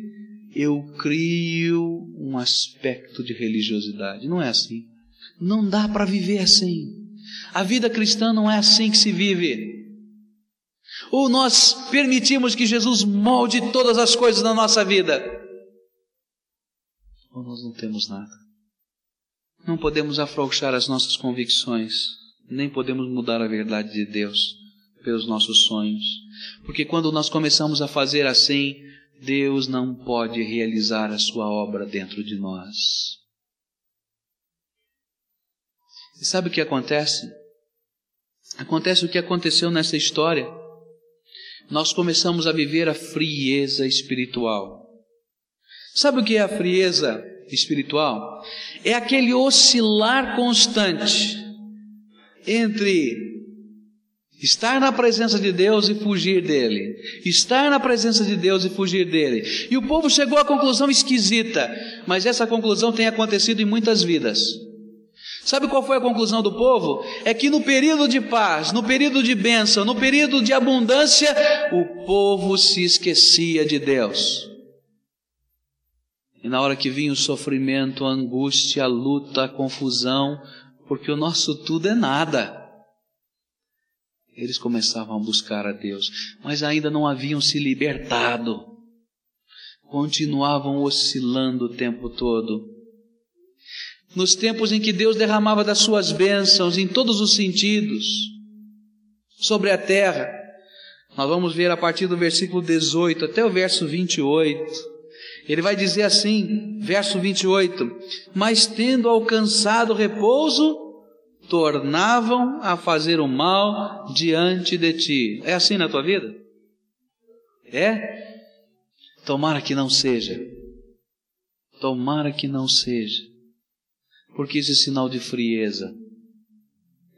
eu 0.56 0.82
crio 0.98 2.08
um 2.18 2.38
aspecto 2.38 3.24
de 3.24 3.34
religiosidade. 3.34 4.28
Não 4.28 4.42
é 4.42 4.50
assim. 4.50 4.86
Não 5.40 5.68
dá 5.68 5.88
para 5.88 6.06
viver 6.06 6.40
assim. 6.40 7.08
A 7.54 7.64
vida 7.64 7.90
cristã 7.90 8.34
não 8.34 8.50
é 8.50 8.58
assim 8.58 8.90
que 8.90 8.98
se 8.98 9.12
vive. 9.12 9.87
Ou 11.12 11.30
nós 11.30 11.74
permitimos 11.89 12.56
que 12.56 12.65
Jesus 12.65 13.04
molde 13.04 13.72
todas 13.72 13.98
as 13.98 14.15
coisas 14.15 14.41
na 14.41 14.54
nossa 14.54 14.84
vida? 14.84 15.22
Ou 17.34 17.43
nós 17.43 17.63
não 17.63 17.74
temos 17.74 18.08
nada. 18.08 18.32
Não 19.65 19.78
podemos 19.78 20.20
afrouxar 20.20 20.74
as 20.74 20.88
nossas 20.88 21.17
convicções, 21.17 21.93
nem 22.50 22.70
podemos 22.70 23.08
mudar 23.10 23.41
a 23.41 23.48
verdade 23.48 23.91
de 23.91 24.06
Deus 24.06 24.56
pelos 25.04 25.28
nossos 25.28 25.65
sonhos. 25.65 26.04
Porque 26.65 26.86
quando 26.86 27.12
nós 27.12 27.30
começamos 27.30 27.82
a 27.82 27.88
fazer 27.88 28.26
assim, 28.26 28.76
Deus 29.22 29.67
não 29.67 29.93
pode 29.93 30.41
realizar 30.41 31.12
a 31.12 31.17
sua 31.17 31.50
obra 31.50 31.86
dentro 31.86 32.24
de 32.24 32.36
nós. 32.38 33.17
E 36.22 36.26
sabe 36.26 36.50
o 36.50 36.52
que 36.52 36.62
acontece? 36.62 37.30
Acontece 38.58 39.06
o 39.06 39.10
que 39.10 39.17
aconteceu 39.17 39.70
nessa 39.70 39.98
história 39.98 40.48
nós 41.70 41.94
começamos 41.94 42.48
a 42.48 42.52
viver 42.52 42.88
a 42.88 42.94
frieza 42.94 43.86
espiritual. 43.86 44.88
Sabe 45.94 46.22
o 46.22 46.24
que 46.24 46.38
é 46.38 46.42
a 46.42 46.48
frieza 46.48 47.24
espiritual? 47.50 48.44
É 48.84 48.94
aquele 48.94 49.34
oscilar 49.34 50.36
constante 50.36 51.38
entre 52.46 53.18
estar 54.42 54.80
na 54.80 54.92
presença 54.92 55.40
de 55.40 55.52
Deus 55.52 55.90
e 55.90 55.96
fugir 55.96 56.42
dele, 56.42 56.96
estar 57.26 57.70
na 57.70 57.80
presença 57.80 58.24
de 58.24 58.36
Deus 58.36 58.64
e 58.64 58.70
fugir 58.70 59.10
dele. 59.10 59.68
E 59.70 59.78
o 59.78 59.88
povo 59.88 60.10
chegou 60.10 60.38
à 60.38 60.46
conclusão 60.46 60.90
esquisita, 60.90 61.70
mas 62.06 62.26
essa 62.26 62.46
conclusão 62.46 62.92
tem 62.92 63.08
acontecido 63.08 63.62
em 63.62 63.66
muitas 63.66 64.04
vidas. 64.04 64.40
Sabe 65.48 65.70
qual 65.70 65.82
foi 65.82 65.96
a 65.96 66.02
conclusão 66.02 66.44
do 66.44 66.52
povo? 66.52 67.06
É 67.24 67.34
que 67.34 67.50
no 67.50 67.64
período 67.64 68.06
de 68.06 68.20
paz, 68.20 68.74
no 68.74 68.84
período 68.84 69.24
de 69.24 69.34
bênção, 69.34 69.86
no 69.86 69.96
período 69.96 70.44
de 70.44 70.52
abundância, 70.52 71.34
o 71.72 72.06
povo 72.06 72.58
se 72.58 72.84
esquecia 72.84 73.66
de 73.66 73.80
Deus. 73.80 74.46
E 76.44 76.50
na 76.50 76.60
hora 76.60 76.76
que 76.76 76.90
vinha 76.90 77.14
o 77.14 77.16
sofrimento, 77.16 78.04
a 78.04 78.10
angústia, 78.10 78.84
a 78.84 78.88
luta, 78.88 79.46
a 79.46 79.48
confusão, 79.48 80.38
porque 80.86 81.10
o 81.10 81.16
nosso 81.16 81.64
tudo 81.64 81.88
é 81.88 81.96
nada. 81.96 82.70
Eles 84.36 84.58
começavam 84.58 85.16
a 85.16 85.24
buscar 85.24 85.66
a 85.66 85.72
Deus, 85.72 86.12
mas 86.44 86.62
ainda 86.62 86.92
não 86.92 87.08
haviam 87.08 87.40
se 87.40 87.58
libertado. 87.58 88.66
Continuavam 89.84 90.84
oscilando 90.84 91.68
o 91.68 91.74
tempo 91.74 92.10
todo 92.10 92.77
nos 94.15 94.36
tempos 94.36 94.72
em 94.72 94.80
que 94.80 94.93
Deus 94.93 95.15
derramava 95.15 95.63
das 95.63 95.80
suas 95.80 96.12
bênçãos 96.12 96.78
em 96.78 96.88
todos 96.88 97.20
os 97.20 97.36
sentidos 97.36 98.06
sobre 99.38 99.70
a 99.70 99.78
terra. 99.78 100.34
Nós 101.15 101.28
vamos 101.28 101.54
ver 101.54 101.72
a 101.72 101.78
partir 101.78 102.08
do 102.08 102.17
versículo 102.17 102.62
18 102.62 103.26
até 103.26 103.43
o 103.43 103.50
verso 103.50 103.88
28. 103.88 104.98
Ele 105.48 105.62
vai 105.62 105.76
dizer 105.76 106.04
assim, 106.04 106.80
verso 106.80 107.20
28: 107.20 107.89
Mas 108.34 108.65
tendo 108.65 109.10
alcançado 109.10 109.93
repouso, 109.93 110.78
tornavam 111.50 112.62
a 112.62 112.76
fazer 112.78 113.20
o 113.20 113.28
mal 113.28 114.06
diante 114.13 114.78
de 114.78 114.93
ti. 114.93 115.41
É 115.43 115.54
assim 115.54 115.78
na 115.78 115.89
tua 115.89 116.04
vida? 116.04 116.36
É? 117.65 118.38
Tomara 119.26 119.62
que 119.62 119.74
não 119.74 119.89
seja. 119.89 120.39
Tomara 121.80 122.32
que 122.32 122.48
não 122.48 122.67
seja 122.67 123.37
porque 124.38 124.60
isso 124.60 124.71
é 124.71 124.76
sinal 124.76 125.10
de 125.10 125.19
frieza. 125.19 125.91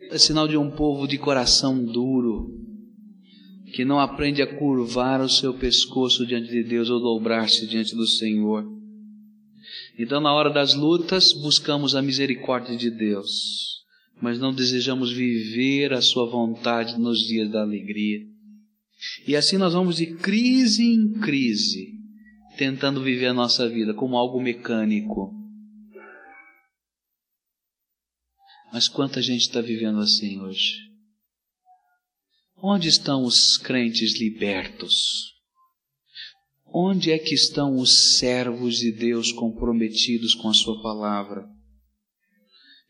É 0.09 0.17
sinal 0.17 0.47
de 0.47 0.55
um 0.55 0.71
povo 0.71 1.05
de 1.05 1.17
coração 1.17 1.83
duro, 1.83 2.47
que 3.73 3.83
não 3.83 3.99
aprende 3.99 4.41
a 4.41 4.47
curvar 4.47 5.19
o 5.19 5.27
seu 5.27 5.53
pescoço 5.53 6.25
diante 6.25 6.49
de 6.49 6.63
Deus 6.63 6.89
ou 6.89 6.99
dobrar-se 6.99 7.67
diante 7.67 7.93
do 7.93 8.07
Senhor. 8.07 8.65
Então, 9.99 10.21
na 10.21 10.33
hora 10.33 10.49
das 10.49 10.73
lutas, 10.73 11.33
buscamos 11.33 11.93
a 11.93 12.01
misericórdia 12.01 12.75
de 12.77 12.89
Deus, 12.89 13.83
mas 14.21 14.39
não 14.39 14.53
desejamos 14.53 15.11
viver 15.11 15.91
a 15.91 16.01
Sua 16.01 16.25
vontade 16.25 16.97
nos 16.97 17.19
dias 17.27 17.51
da 17.51 17.61
alegria. 17.61 18.21
E 19.27 19.35
assim 19.35 19.57
nós 19.57 19.73
vamos 19.73 19.97
de 19.97 20.07
crise 20.15 20.83
em 20.83 21.19
crise, 21.19 21.95
tentando 22.57 23.03
viver 23.03 23.27
a 23.27 23.33
nossa 23.33 23.67
vida 23.67 23.93
como 23.93 24.15
algo 24.15 24.41
mecânico 24.41 25.37
Mas 28.71 28.87
quanta 28.87 29.21
gente 29.21 29.41
está 29.41 29.61
vivendo 29.61 29.99
assim 29.99 30.39
hoje? 30.39 30.89
Onde 32.61 32.87
estão 32.87 33.23
os 33.23 33.57
crentes 33.57 34.19
libertos? 34.19 35.33
Onde 36.65 37.11
é 37.11 37.17
que 37.17 37.33
estão 37.33 37.77
os 37.77 38.17
servos 38.17 38.77
de 38.77 38.91
Deus 38.91 39.31
comprometidos 39.31 40.35
com 40.35 40.49
a 40.49 40.53
Sua 40.53 40.81
palavra? 40.81 41.47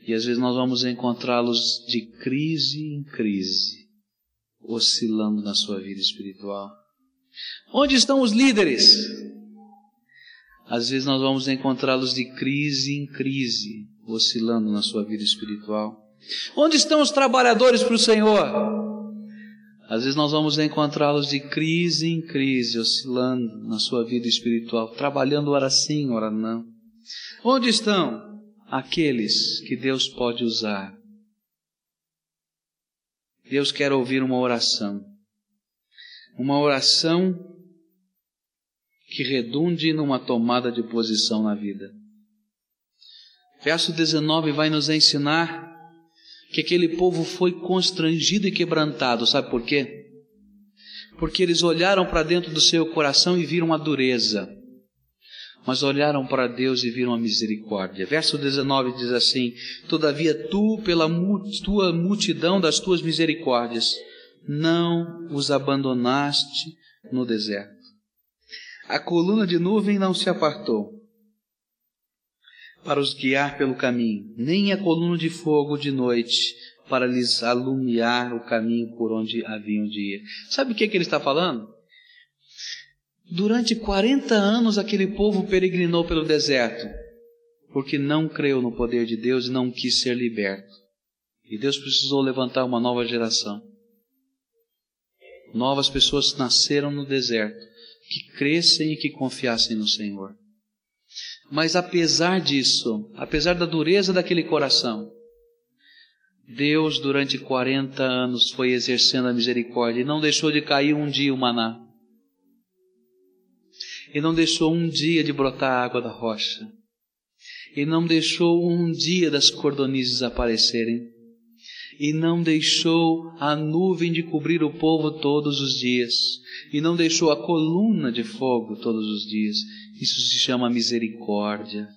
E 0.06 0.14
às 0.14 0.26
vezes 0.26 0.40
nós 0.40 0.56
vamos 0.56 0.84
encontrá-los 0.84 1.86
de 1.88 2.08
crise 2.20 2.82
em 2.82 3.04
crise, 3.04 3.88
oscilando 4.60 5.42
na 5.42 5.54
sua 5.54 5.80
vida 5.80 6.00
espiritual. 6.00 6.70
Onde 7.72 7.96
estão 7.96 8.22
os 8.22 8.32
líderes? 8.32 8.96
Às 10.66 10.90
vezes 10.90 11.06
nós 11.06 11.22
vamos 11.22 11.48
encontrá-los 11.48 12.14
de 12.14 12.26
crise 12.36 12.94
em 12.94 13.06
crise, 13.08 13.88
oscilando 14.14 14.72
na 14.72 14.82
sua 14.82 15.04
vida 15.04 15.24
espiritual. 15.24 15.98
Onde 16.56 16.76
estão 16.76 17.02
os 17.02 17.12
trabalhadores 17.12 17.84
para 17.84 17.96
o 17.96 18.00
Senhor? 18.00 18.80
Às 19.90 20.04
vezes 20.04 20.16
nós 20.16 20.32
vamos 20.32 20.60
encontrá-los 20.60 21.28
de 21.28 21.40
crise 21.40 22.08
em 22.08 22.22
crise, 22.22 22.78
oscilando 22.78 23.68
na 23.68 23.80
sua 23.80 24.06
vida 24.06 24.28
espiritual, 24.28 24.90
trabalhando 24.94 25.50
ora 25.50 25.70
sim, 25.70 26.12
ora 26.12 26.30
não. 26.30 26.64
Onde 27.44 27.70
estão 27.70 28.40
aqueles 28.68 29.60
que 29.62 29.76
Deus 29.76 30.08
pode 30.08 30.44
usar? 30.44 30.96
Deus 33.50 33.72
quer 33.72 33.92
ouvir 33.92 34.22
uma 34.22 34.38
oração. 34.38 35.04
Uma 36.38 36.60
oração 36.60 37.34
que 39.08 39.24
redunde 39.24 39.92
numa 39.92 40.20
tomada 40.20 40.72
de 40.72 40.84
posição 40.84 41.42
na 41.42 41.56
vida. 41.56 41.92
Verso 43.62 43.92
19 43.92 44.52
vai 44.52 44.70
nos 44.70 44.90
ensinar 44.90 45.70
que 46.52 46.62
aquele 46.62 46.90
povo 46.90 47.24
foi 47.24 47.52
constrangido 47.52 48.48
e 48.48 48.52
quebrantado. 48.52 49.26
Sabe 49.28 49.50
por 49.50 49.64
quê? 49.64 50.06
Porque 51.18 51.44
eles 51.44 51.62
olharam 51.62 52.06
para 52.06 52.24
dentro 52.24 52.52
do 52.54 52.62
seu 52.62 52.86
coração 52.88 53.38
e 53.38 53.46
viram 53.46 53.74
a 53.74 53.78
dureza, 53.78 54.50
mas 55.68 55.84
olharam 55.84 56.26
para 56.26 56.48
Deus 56.48 56.84
e 56.84 56.90
viram 56.90 57.14
a 57.14 57.20
misericórdia. 57.20 58.06
Verso 58.06 58.38
19 58.38 58.94
diz 58.94 59.12
assim: 59.12 59.54
Todavia 59.90 60.48
tu, 60.48 60.82
pela 60.86 61.10
tua 61.64 61.92
multidão 61.92 62.62
das 62.62 62.80
tuas 62.80 63.02
misericórdias, 63.02 63.94
não 64.48 65.28
os 65.32 65.52
abandonaste 65.52 66.78
no 67.12 67.26
deserto. 67.26 67.78
A 68.88 68.98
coluna 68.98 69.46
de 69.46 69.60
nuvem 69.60 70.00
não 70.00 70.14
se 70.14 70.30
apartou 70.30 70.99
para 72.84 73.00
os 73.00 73.14
guiar 73.14 73.58
pelo 73.58 73.76
caminho, 73.76 74.34
nem 74.38 74.72
a 74.72 74.78
coluna 74.78 75.18
de 75.18 75.30
fogo 75.30 75.78
de 75.78 75.92
noite 75.92 76.56
para 76.90 77.06
lhes 77.06 77.44
alumiar 77.44 78.34
o 78.34 78.44
caminho 78.46 78.96
por 78.98 79.12
onde 79.12 79.46
haviam 79.46 79.86
de 79.86 80.16
ir. 80.16 80.24
Sabe 80.50 80.72
o 80.72 80.76
que, 80.76 80.84
é 80.84 80.88
que 80.88 80.98
ele 80.98 81.04
está 81.04 81.20
falando? 81.20 81.70
Durante 83.32 83.76
40 83.76 84.34
anos 84.34 84.78
aquele 84.80 85.06
povo 85.08 85.46
peregrinou 85.46 86.04
pelo 86.04 86.26
deserto, 86.26 86.88
porque 87.72 88.00
não 88.00 88.28
creu 88.28 88.60
no 88.62 88.76
poder 88.76 89.06
de 89.06 89.16
Deus 89.16 89.46
e 89.46 89.52
não 89.52 89.70
quis 89.70 90.02
ser 90.02 90.16
liberto. 90.16 90.74
E 91.46 91.58
Deus 91.58 91.78
precisou 91.78 92.22
levantar 92.22 92.66
uma 92.66 92.80
nova 92.80 93.06
geração. 93.06 93.62
Novas 95.54 95.90
pessoas 95.90 96.36
nasceram 96.38 96.92
no 96.92 97.06
deserto, 97.06 97.60
que 98.10 98.38
crescem 98.38 98.94
e 98.94 98.98
que 98.98 99.12
confiassem 99.12 99.76
no 99.76 99.88
Senhor. 99.88 100.36
Mas 101.52 101.76
apesar 101.76 102.40
disso, 102.40 103.10
apesar 103.16 103.54
da 103.54 103.66
dureza 103.66 104.14
daquele 104.14 104.44
coração, 104.44 105.12
Deus 106.48 107.00
durante 107.00 107.38
40 107.38 108.04
anos 108.04 108.52
foi 108.52 108.72
exercendo 108.72 109.28
a 109.28 109.34
misericórdia 109.34 110.02
e 110.02 110.06
não 110.06 110.20
deixou 110.20 110.52
de 110.52 110.62
cair 110.62 110.94
um 110.94 111.08
dia 111.08 111.34
o 111.34 111.38
maná. 111.38 111.80
E 114.14 114.20
não 114.20 114.34
deixou 114.34 114.74
um 114.74 114.88
dia 114.88 115.24
de 115.24 115.32
brotar 115.32 115.72
a 115.72 115.84
água 115.84 116.02
da 116.02 116.10
rocha. 116.10 116.68
E 117.76 117.86
não 117.86 118.06
deixou 118.06 118.68
um 118.68 118.92
dia 118.92 119.30
das 119.30 119.52
cordonizes 119.52 120.24
aparecerem. 120.24 121.08
E 122.00 122.14
não 122.14 122.42
deixou 122.42 123.34
a 123.40 123.56
nuvem 123.56 124.12
de 124.12 124.24
cobrir 124.24 124.64
o 124.64 124.72
povo 124.72 125.20
todos 125.20 125.60
os 125.60 125.78
dias. 125.78 126.14
E 126.72 126.80
não 126.80 126.96
deixou 126.96 127.30
a 127.30 127.36
coluna 127.36 128.10
de 128.10 128.24
fogo 128.24 128.78
todos 128.78 129.06
os 129.06 129.30
dias. 129.30 129.58
Isso 130.02 130.22
se 130.22 130.40
chama 130.40 130.70
misericórdia. 130.70 131.90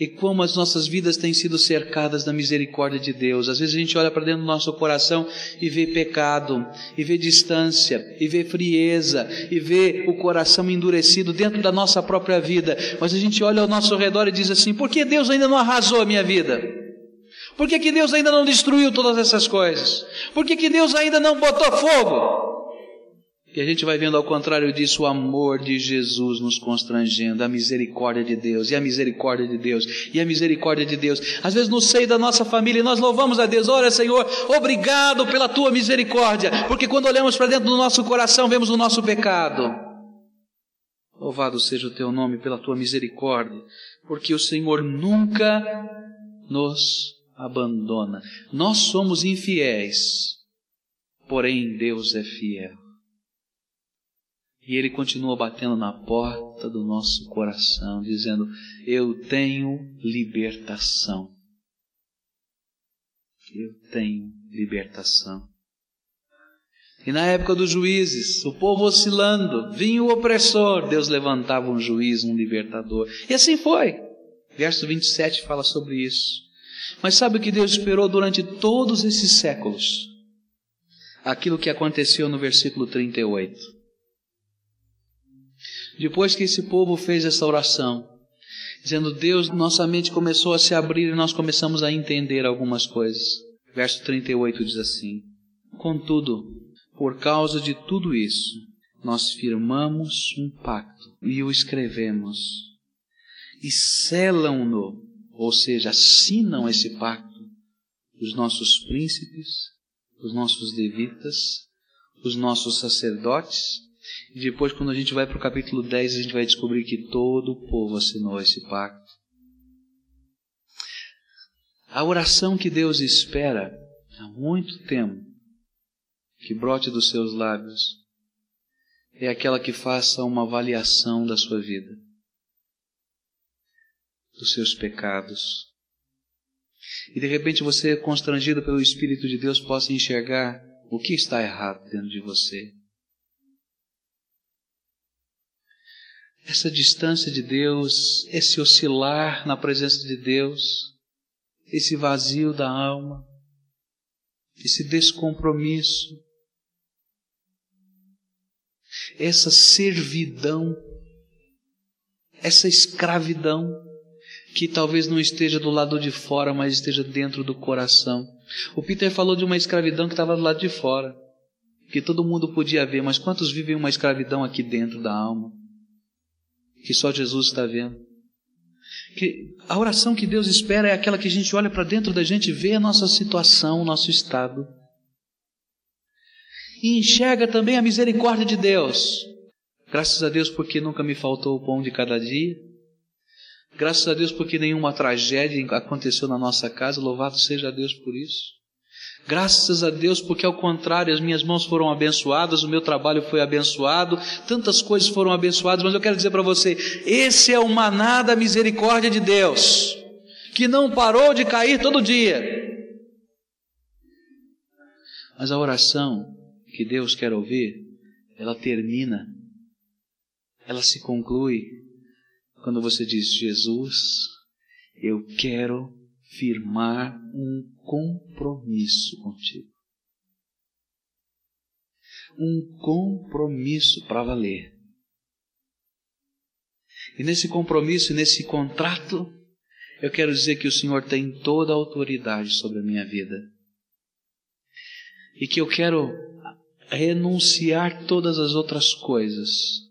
E 0.00 0.06
como 0.06 0.42
as 0.42 0.56
nossas 0.56 0.86
vidas 0.86 1.18
têm 1.18 1.34
sido 1.34 1.58
cercadas 1.58 2.24
da 2.24 2.32
misericórdia 2.32 2.98
de 2.98 3.12
Deus. 3.12 3.50
Às 3.50 3.58
vezes 3.58 3.74
a 3.74 3.78
gente 3.78 3.98
olha 3.98 4.10
para 4.10 4.24
dentro 4.24 4.40
do 4.40 4.46
nosso 4.46 4.72
coração 4.72 5.28
e 5.60 5.68
vê 5.68 5.86
pecado, 5.86 6.66
e 6.96 7.04
vê 7.04 7.18
distância, 7.18 8.02
e 8.18 8.26
vê 8.26 8.44
frieza, 8.44 9.28
e 9.50 9.60
vê 9.60 10.06
o 10.08 10.16
coração 10.16 10.70
endurecido 10.70 11.34
dentro 11.34 11.60
da 11.60 11.70
nossa 11.70 12.02
própria 12.02 12.40
vida. 12.40 12.78
Mas 12.98 13.12
a 13.12 13.18
gente 13.18 13.44
olha 13.44 13.60
ao 13.60 13.68
nosso 13.68 13.94
redor 13.96 14.26
e 14.26 14.32
diz 14.32 14.50
assim: 14.50 14.72
por 14.72 14.88
que 14.88 15.04
Deus 15.04 15.28
ainda 15.28 15.46
não 15.46 15.58
arrasou 15.58 16.00
a 16.00 16.06
minha 16.06 16.22
vida? 16.22 16.89
Por 17.60 17.68
que, 17.68 17.78
que 17.78 17.92
Deus 17.92 18.14
ainda 18.14 18.30
não 18.30 18.42
destruiu 18.42 18.90
todas 18.90 19.18
essas 19.18 19.46
coisas? 19.46 20.06
Por 20.32 20.46
que, 20.46 20.56
que 20.56 20.70
Deus 20.70 20.94
ainda 20.94 21.20
não 21.20 21.38
botou 21.38 21.70
fogo? 21.72 22.72
E 23.54 23.60
a 23.60 23.66
gente 23.66 23.84
vai 23.84 23.98
vendo 23.98 24.16
ao 24.16 24.24
contrário 24.24 24.72
disso 24.72 25.02
o 25.02 25.06
amor 25.06 25.58
de 25.58 25.78
Jesus 25.78 26.40
nos 26.40 26.58
constrangendo, 26.58 27.44
a 27.44 27.48
misericórdia 27.48 28.24
de 28.24 28.34
Deus, 28.34 28.70
e 28.70 28.74
a 28.74 28.80
misericórdia 28.80 29.46
de 29.46 29.58
Deus, 29.58 30.08
e 30.14 30.18
a 30.18 30.24
misericórdia 30.24 30.86
de 30.86 30.96
Deus. 30.96 31.20
Às 31.42 31.52
vezes 31.52 31.68
no 31.68 31.82
seio 31.82 32.08
da 32.08 32.16
nossa 32.16 32.46
família 32.46 32.82
nós 32.82 32.98
louvamos 32.98 33.38
a 33.38 33.44
Deus, 33.44 33.68
olha 33.68 33.90
Senhor, 33.90 34.26
obrigado 34.56 35.26
pela 35.26 35.46
tua 35.46 35.70
misericórdia, 35.70 36.50
porque 36.66 36.88
quando 36.88 37.08
olhamos 37.08 37.36
para 37.36 37.48
dentro 37.48 37.68
do 37.68 37.76
nosso 37.76 38.02
coração 38.04 38.48
vemos 38.48 38.70
o 38.70 38.76
nosso 38.78 39.02
pecado. 39.02 39.70
Louvado 41.20 41.60
seja 41.60 41.88
o 41.88 41.94
teu 41.94 42.10
nome 42.10 42.38
pela 42.38 42.56
tua 42.56 42.74
misericórdia, 42.74 43.60
porque 44.08 44.32
o 44.32 44.38
Senhor 44.38 44.82
nunca 44.82 45.62
nos 46.48 47.19
abandona. 47.44 48.20
Nós 48.52 48.78
somos 48.78 49.24
infiéis, 49.24 50.36
porém 51.28 51.76
Deus 51.76 52.14
é 52.14 52.22
fiel. 52.22 52.76
E 54.66 54.76
ele 54.76 54.90
continua 54.90 55.36
batendo 55.36 55.76
na 55.76 55.92
porta 55.92 56.68
do 56.68 56.84
nosso 56.84 57.28
coração, 57.30 58.02
dizendo: 58.02 58.46
Eu 58.86 59.26
tenho 59.26 59.78
libertação. 60.02 61.34
Eu 63.52 63.90
tenho 63.90 64.30
libertação. 64.50 65.48
E 67.06 67.12
na 67.12 67.26
época 67.26 67.54
dos 67.54 67.70
juízes, 67.70 68.44
o 68.44 68.52
povo 68.58 68.84
oscilando, 68.84 69.72
vinha 69.72 70.04
o 70.04 70.12
opressor, 70.12 70.86
Deus 70.86 71.08
levantava 71.08 71.70
um 71.70 71.78
juiz, 71.78 72.22
um 72.22 72.36
libertador. 72.36 73.08
E 73.28 73.34
assim 73.34 73.56
foi. 73.56 73.98
Verso 74.56 74.86
27 74.86 75.42
fala 75.42 75.62
sobre 75.62 75.96
isso. 76.04 76.49
Mas 77.02 77.14
sabe 77.14 77.38
o 77.38 77.40
que 77.40 77.52
Deus 77.52 77.72
esperou 77.72 78.08
durante 78.08 78.42
todos 78.42 79.04
esses 79.04 79.32
séculos? 79.32 80.08
Aquilo 81.24 81.58
que 81.58 81.70
aconteceu 81.70 82.28
no 82.28 82.38
versículo 82.38 82.86
38 82.86 83.80
depois 86.00 86.34
que 86.34 86.44
esse 86.44 86.62
povo 86.62 86.96
fez 86.96 87.26
essa 87.26 87.44
oração, 87.44 88.08
dizendo: 88.82 89.12
Deus, 89.12 89.50
nossa 89.50 89.86
mente 89.86 90.10
começou 90.10 90.54
a 90.54 90.58
se 90.58 90.74
abrir 90.74 91.10
e 91.10 91.14
nós 91.14 91.32
começamos 91.32 91.82
a 91.82 91.92
entender 91.92 92.46
algumas 92.46 92.86
coisas. 92.86 93.22
Verso 93.74 94.02
38 94.04 94.64
diz 94.64 94.76
assim: 94.76 95.22
Contudo, 95.76 96.44
por 96.96 97.18
causa 97.18 97.60
de 97.60 97.74
tudo 97.74 98.14
isso, 98.14 98.54
nós 99.04 99.32
firmamos 99.32 100.34
um 100.38 100.50
pacto 100.62 101.14
e 101.22 101.42
o 101.42 101.50
escrevemos, 101.50 102.38
e 103.62 103.70
selam-no, 103.70 105.02
ou 105.40 105.52
seja, 105.52 105.88
assinam 105.88 106.68
esse 106.68 106.98
pacto, 106.98 107.40
os 108.20 108.34
nossos 108.34 108.84
príncipes, 108.84 109.70
os 110.18 110.34
nossos 110.34 110.76
levitas, 110.76 111.66
os 112.22 112.36
nossos 112.36 112.78
sacerdotes 112.78 113.80
e 114.34 114.40
depois, 114.40 114.72
quando 114.72 114.90
a 114.90 114.94
gente 114.94 115.14
vai 115.14 115.26
para 115.26 115.38
o 115.38 115.40
capítulo 115.40 115.82
10, 115.82 116.14
a 116.14 116.22
gente 116.22 116.32
vai 116.32 116.44
descobrir 116.44 116.84
que 116.84 117.08
todo 117.08 117.52
o 117.52 117.68
povo 117.68 117.96
assinou 117.96 118.38
esse 118.38 118.60
pacto. 118.68 119.10
A 121.88 122.04
oração 122.04 122.58
que 122.58 122.68
Deus 122.68 123.00
espera 123.00 123.72
há 124.18 124.28
muito 124.28 124.84
tempo 124.84 125.24
que 126.38 126.54
brote 126.54 126.90
dos 126.90 127.08
seus 127.08 127.32
lábios 127.32 127.96
é 129.14 129.28
aquela 129.28 129.58
que 129.58 129.72
faça 129.72 130.22
uma 130.22 130.42
avaliação 130.42 131.26
da 131.26 131.36
sua 131.36 131.60
vida, 131.60 131.90
dos 134.40 134.52
seus 134.52 134.74
pecados. 134.74 135.68
E 137.14 137.20
de 137.20 137.26
repente 137.26 137.62
você, 137.62 137.96
constrangido 137.96 138.62
pelo 138.62 138.80
Espírito 138.80 139.28
de 139.28 139.38
Deus, 139.38 139.60
possa 139.60 139.92
enxergar 139.92 140.60
o 140.90 140.98
que 140.98 141.14
está 141.14 141.42
errado 141.42 141.84
dentro 141.90 142.08
de 142.08 142.20
você. 142.20 142.72
essa 146.50 146.70
distância 146.70 147.30
de 147.30 147.42
Deus, 147.42 148.26
esse 148.28 148.60
oscilar 148.60 149.46
na 149.46 149.56
presença 149.56 150.06
de 150.06 150.16
Deus, 150.16 150.98
esse 151.66 151.94
vazio 151.94 152.52
da 152.52 152.68
alma, 152.68 153.24
esse 154.56 154.84
descompromisso, 154.88 156.18
essa 159.18 159.50
servidão, 159.50 160.76
essa 162.34 162.66
escravidão, 162.66 163.70
que 164.54 164.66
talvez 164.66 165.06
não 165.06 165.18
esteja 165.18 165.60
do 165.60 165.70
lado 165.70 165.98
de 165.98 166.10
fora, 166.10 166.52
mas 166.52 166.74
esteja 166.74 167.04
dentro 167.04 167.44
do 167.44 167.54
coração. 167.54 168.26
O 168.74 168.82
Peter 168.82 169.10
falou 169.10 169.36
de 169.36 169.44
uma 169.44 169.56
escravidão 169.56 170.08
que 170.08 170.14
estava 170.14 170.36
do 170.36 170.42
lado 170.42 170.60
de 170.60 170.68
fora. 170.68 171.14
que 171.90 172.00
todo 172.00 172.24
mundo 172.24 172.52
podia 172.52 172.86
ver, 172.86 173.02
mas 173.02 173.18
quantos 173.18 173.50
vivem 173.50 173.74
uma 173.74 173.88
escravidão 173.88 174.44
aqui 174.44 174.62
dentro 174.62 175.02
da 175.02 175.12
alma? 175.12 175.50
Que 176.84 176.94
só 176.94 177.10
Jesus 177.12 177.48
está 177.48 177.66
vendo. 177.66 177.96
Que 179.16 179.56
a 179.68 179.76
oração 179.76 180.14
que 180.14 180.26
Deus 180.26 180.46
espera 180.46 180.88
é 180.88 180.92
aquela 180.92 181.18
que 181.18 181.26
a 181.26 181.30
gente 181.30 181.54
olha 181.56 181.68
para 181.68 181.82
dentro 181.82 182.12
da 182.12 182.22
gente, 182.22 182.52
vê 182.52 182.74
a 182.74 182.80
nossa 182.80 183.08
situação, 183.08 183.82
o 183.82 183.84
nosso 183.84 184.08
estado. 184.08 184.66
E 186.80 186.98
enxerga 186.98 187.48
também 187.48 187.76
a 187.76 187.82
misericórdia 187.82 188.46
de 188.46 188.56
Deus. 188.56 189.26
Graças 189.90 190.22
a 190.22 190.28
Deus 190.28 190.48
porque 190.48 190.80
nunca 190.80 191.02
me 191.02 191.16
faltou 191.16 191.56
o 191.56 191.66
pão 191.66 191.82
de 191.82 191.90
cada 191.90 192.18
dia. 192.18 192.69
Graças 193.80 194.06
a 194.06 194.12
Deus 194.12 194.30
porque 194.30 194.58
nenhuma 194.58 194.92
tragédia 194.92 195.64
aconteceu 195.70 196.28
na 196.28 196.36
nossa 196.36 196.68
casa. 196.68 197.00
Louvado 197.00 197.38
seja 197.38 197.72
Deus 197.72 197.94
por 197.94 198.14
isso. 198.14 198.60
Graças 199.26 199.82
a 199.82 199.88
Deus, 199.88 200.20
porque 200.20 200.44
ao 200.44 200.52
contrário, 200.52 201.14
as 201.14 201.18
minhas 201.18 201.42
mãos 201.42 201.64
foram 201.64 201.88
abençoadas, 201.90 202.62
o 202.62 202.68
meu 202.68 202.82
trabalho 202.82 203.22
foi 203.22 203.40
abençoado, 203.40 204.18
tantas 204.46 204.82
coisas 204.82 205.08
foram 205.08 205.32
abençoadas, 205.32 205.82
mas 205.82 205.94
eu 205.94 206.00
quero 206.00 206.14
dizer 206.14 206.30
para 206.30 206.42
você: 206.42 206.76
esse 207.06 207.54
é 207.54 207.58
o 207.58 207.68
maná 207.70 208.20
da 208.20 208.36
misericórdia 208.36 209.08
de 209.08 209.18
Deus, 209.18 209.96
que 210.54 210.68
não 210.68 210.90
parou 210.90 211.32
de 211.32 211.46
cair 211.46 211.80
todo 211.80 212.02
dia. 212.02 212.38
Mas 215.38 215.50
a 215.50 215.58
oração 215.58 216.36
que 216.76 216.84
Deus 216.84 217.14
quer 217.14 217.32
ouvir, 217.32 217.76
ela 218.36 218.54
termina, 218.54 219.26
ela 220.66 220.82
se 220.82 221.00
conclui 221.00 221.79
quando 222.62 222.80
você 222.80 223.04
diz: 223.04 223.34
Jesus, 223.34 223.96
eu 224.94 225.24
quero 225.38 225.92
firmar 226.38 227.18
um 227.34 227.62
compromisso 227.84 229.20
contigo. 229.22 229.68
Um 232.38 232.76
compromisso 232.78 234.06
para 234.06 234.22
valer. 234.22 234.72
E 237.18 237.24
nesse 237.24 237.48
compromisso, 237.48 238.14
nesse 238.14 238.44
contrato, 238.44 239.32
eu 240.00 240.10
quero 240.10 240.32
dizer 240.32 240.56
que 240.56 240.68
o 240.68 240.72
Senhor 240.72 241.04
tem 241.04 241.38
toda 241.40 241.72
a 241.72 241.76
autoridade 241.76 242.50
sobre 242.52 242.78
a 242.78 242.82
minha 242.82 243.04
vida. 243.04 243.36
E 245.36 245.48
que 245.48 245.60
eu 245.60 245.66
quero 245.66 246.10
renunciar 246.88 248.06
todas 248.06 248.38
as 248.38 248.52
outras 248.54 248.94
coisas 248.94 249.89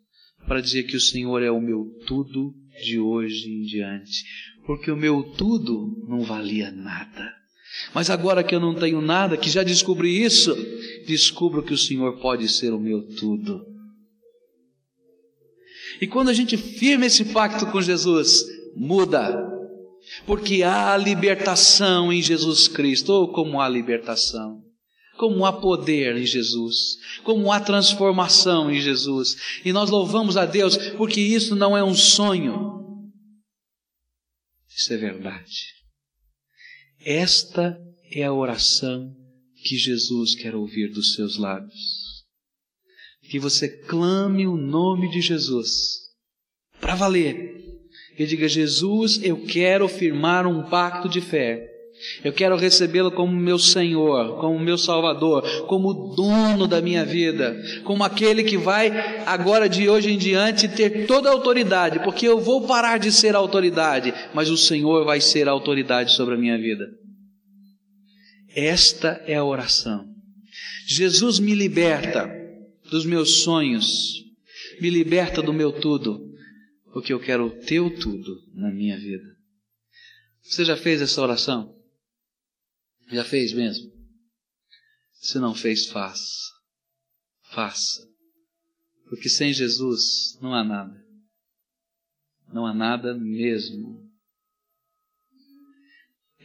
para 0.49 0.59
dizer 0.59 0.83
que 0.83 0.97
o 0.97 1.01
Senhor 1.01 1.41
é 1.41 1.49
o 1.49 1.61
meu 1.61 1.85
tudo 2.05 2.53
de 2.83 2.99
hoje 2.99 3.49
em 3.49 3.61
diante 3.61 4.23
porque 4.69 4.91
o 4.91 4.95
meu 4.95 5.23
tudo 5.23 6.05
não 6.07 6.21
valia 6.21 6.69
nada. 6.69 7.33
Mas 7.91 8.11
agora 8.11 8.43
que 8.43 8.53
eu 8.53 8.59
não 8.59 8.75
tenho 8.75 9.01
nada, 9.01 9.35
que 9.35 9.49
já 9.49 9.63
descobri 9.63 10.21
isso, 10.23 10.55
descubro 11.07 11.63
que 11.63 11.73
o 11.73 11.77
Senhor 11.77 12.19
pode 12.19 12.47
ser 12.47 12.71
o 12.71 12.79
meu 12.79 13.01
tudo. 13.15 13.65
E 15.99 16.05
quando 16.05 16.29
a 16.29 16.33
gente 16.33 16.55
firma 16.55 17.07
esse 17.07 17.25
pacto 17.33 17.65
com 17.71 17.81
Jesus, 17.81 18.45
muda. 18.75 19.43
Porque 20.27 20.61
há 20.61 20.95
libertação 20.95 22.13
em 22.13 22.21
Jesus 22.21 22.67
Cristo. 22.67 23.11
Ou 23.11 23.23
oh, 23.23 23.27
como 23.29 23.59
há 23.59 23.67
libertação. 23.67 24.61
Como 25.19 25.45
há 25.45 25.51
poder 25.51 26.15
em 26.15 26.25
Jesus. 26.25 26.97
Como 27.25 27.51
há 27.51 27.59
transformação 27.59 28.71
em 28.71 28.79
Jesus. 28.79 29.59
E 29.65 29.73
nós 29.73 29.89
louvamos 29.89 30.37
a 30.37 30.45
Deus 30.45 30.77
porque 30.95 31.19
isso 31.19 31.57
não 31.57 31.75
é 31.75 31.83
um 31.83 31.93
sonho. 31.93 33.03
Isso 34.73 34.93
é 34.93 34.95
verdade. 34.95 35.73
Esta 37.03 37.77
é 38.09 38.23
a 38.23 38.31
oração 38.31 39.13
que 39.61 39.75
Jesus 39.75 40.35
quer 40.35 40.55
ouvir 40.55 40.89
dos 40.93 41.15
seus 41.15 41.37
lábios. 41.37 42.23
Que 43.23 43.37
você 43.37 43.67
clame 43.67 44.47
o 44.47 44.55
nome 44.55 45.11
de 45.11 45.19
Jesus 45.19 45.97
para 46.79 46.95
valer. 46.95 47.57
E 48.17 48.25
diga: 48.25 48.47
Jesus, 48.47 49.21
eu 49.21 49.45
quero 49.45 49.89
firmar 49.89 50.47
um 50.47 50.69
pacto 50.69 51.09
de 51.09 51.19
fé 51.19 51.78
eu 52.23 52.31
quero 52.31 52.55
recebê-lo 52.55 53.11
como 53.11 53.35
meu 53.35 53.59
Senhor, 53.59 54.39
como 54.39 54.59
meu 54.59 54.77
Salvador, 54.77 55.65
como 55.67 56.15
dono 56.15 56.67
da 56.67 56.81
minha 56.81 57.03
vida, 57.03 57.61
como 57.83 58.03
aquele 58.03 58.43
que 58.43 58.57
vai 58.57 58.89
agora 59.25 59.67
de 59.67 59.89
hoje 59.89 60.11
em 60.11 60.17
diante 60.17 60.67
ter 60.67 61.05
toda 61.05 61.29
a 61.29 61.33
autoridade, 61.33 61.99
porque 61.99 62.27
eu 62.27 62.39
vou 62.39 62.65
parar 62.65 62.99
de 62.99 63.11
ser 63.11 63.35
autoridade, 63.35 64.13
mas 64.33 64.49
o 64.49 64.57
Senhor 64.57 65.03
vai 65.03 65.19
ser 65.19 65.47
a 65.47 65.51
autoridade 65.51 66.13
sobre 66.13 66.35
a 66.35 66.37
minha 66.37 66.57
vida. 66.57 66.85
Esta 68.55 69.21
é 69.27 69.35
a 69.35 69.43
oração. 69.43 70.05
Jesus 70.87 71.37
me 71.37 71.53
liberta 71.53 72.29
dos 72.89 73.05
meus 73.05 73.41
sonhos, 73.41 74.23
me 74.81 74.89
liberta 74.89 75.41
do 75.41 75.53
meu 75.53 75.71
tudo, 75.71 76.19
porque 76.93 77.13
eu 77.13 77.19
quero 77.19 77.47
o 77.47 77.51
teu 77.51 77.89
tudo 77.99 78.37
na 78.55 78.71
minha 78.71 78.97
vida. 78.97 79.25
Você 80.41 80.65
já 80.65 80.75
fez 80.75 81.01
essa 81.01 81.21
oração? 81.21 81.78
Já 83.11 83.23
fez 83.23 83.53
mesmo? 83.53 83.91
Se 85.13 85.39
não 85.39 85.53
fez, 85.53 85.87
faça. 85.87 86.51
Faça. 87.51 88.07
Porque 89.09 89.27
sem 89.27 89.51
Jesus 89.51 90.37
não 90.41 90.53
há 90.53 90.63
nada. 90.63 91.05
Não 92.53 92.65
há 92.65 92.73
nada 92.73 93.15
mesmo. 93.15 94.07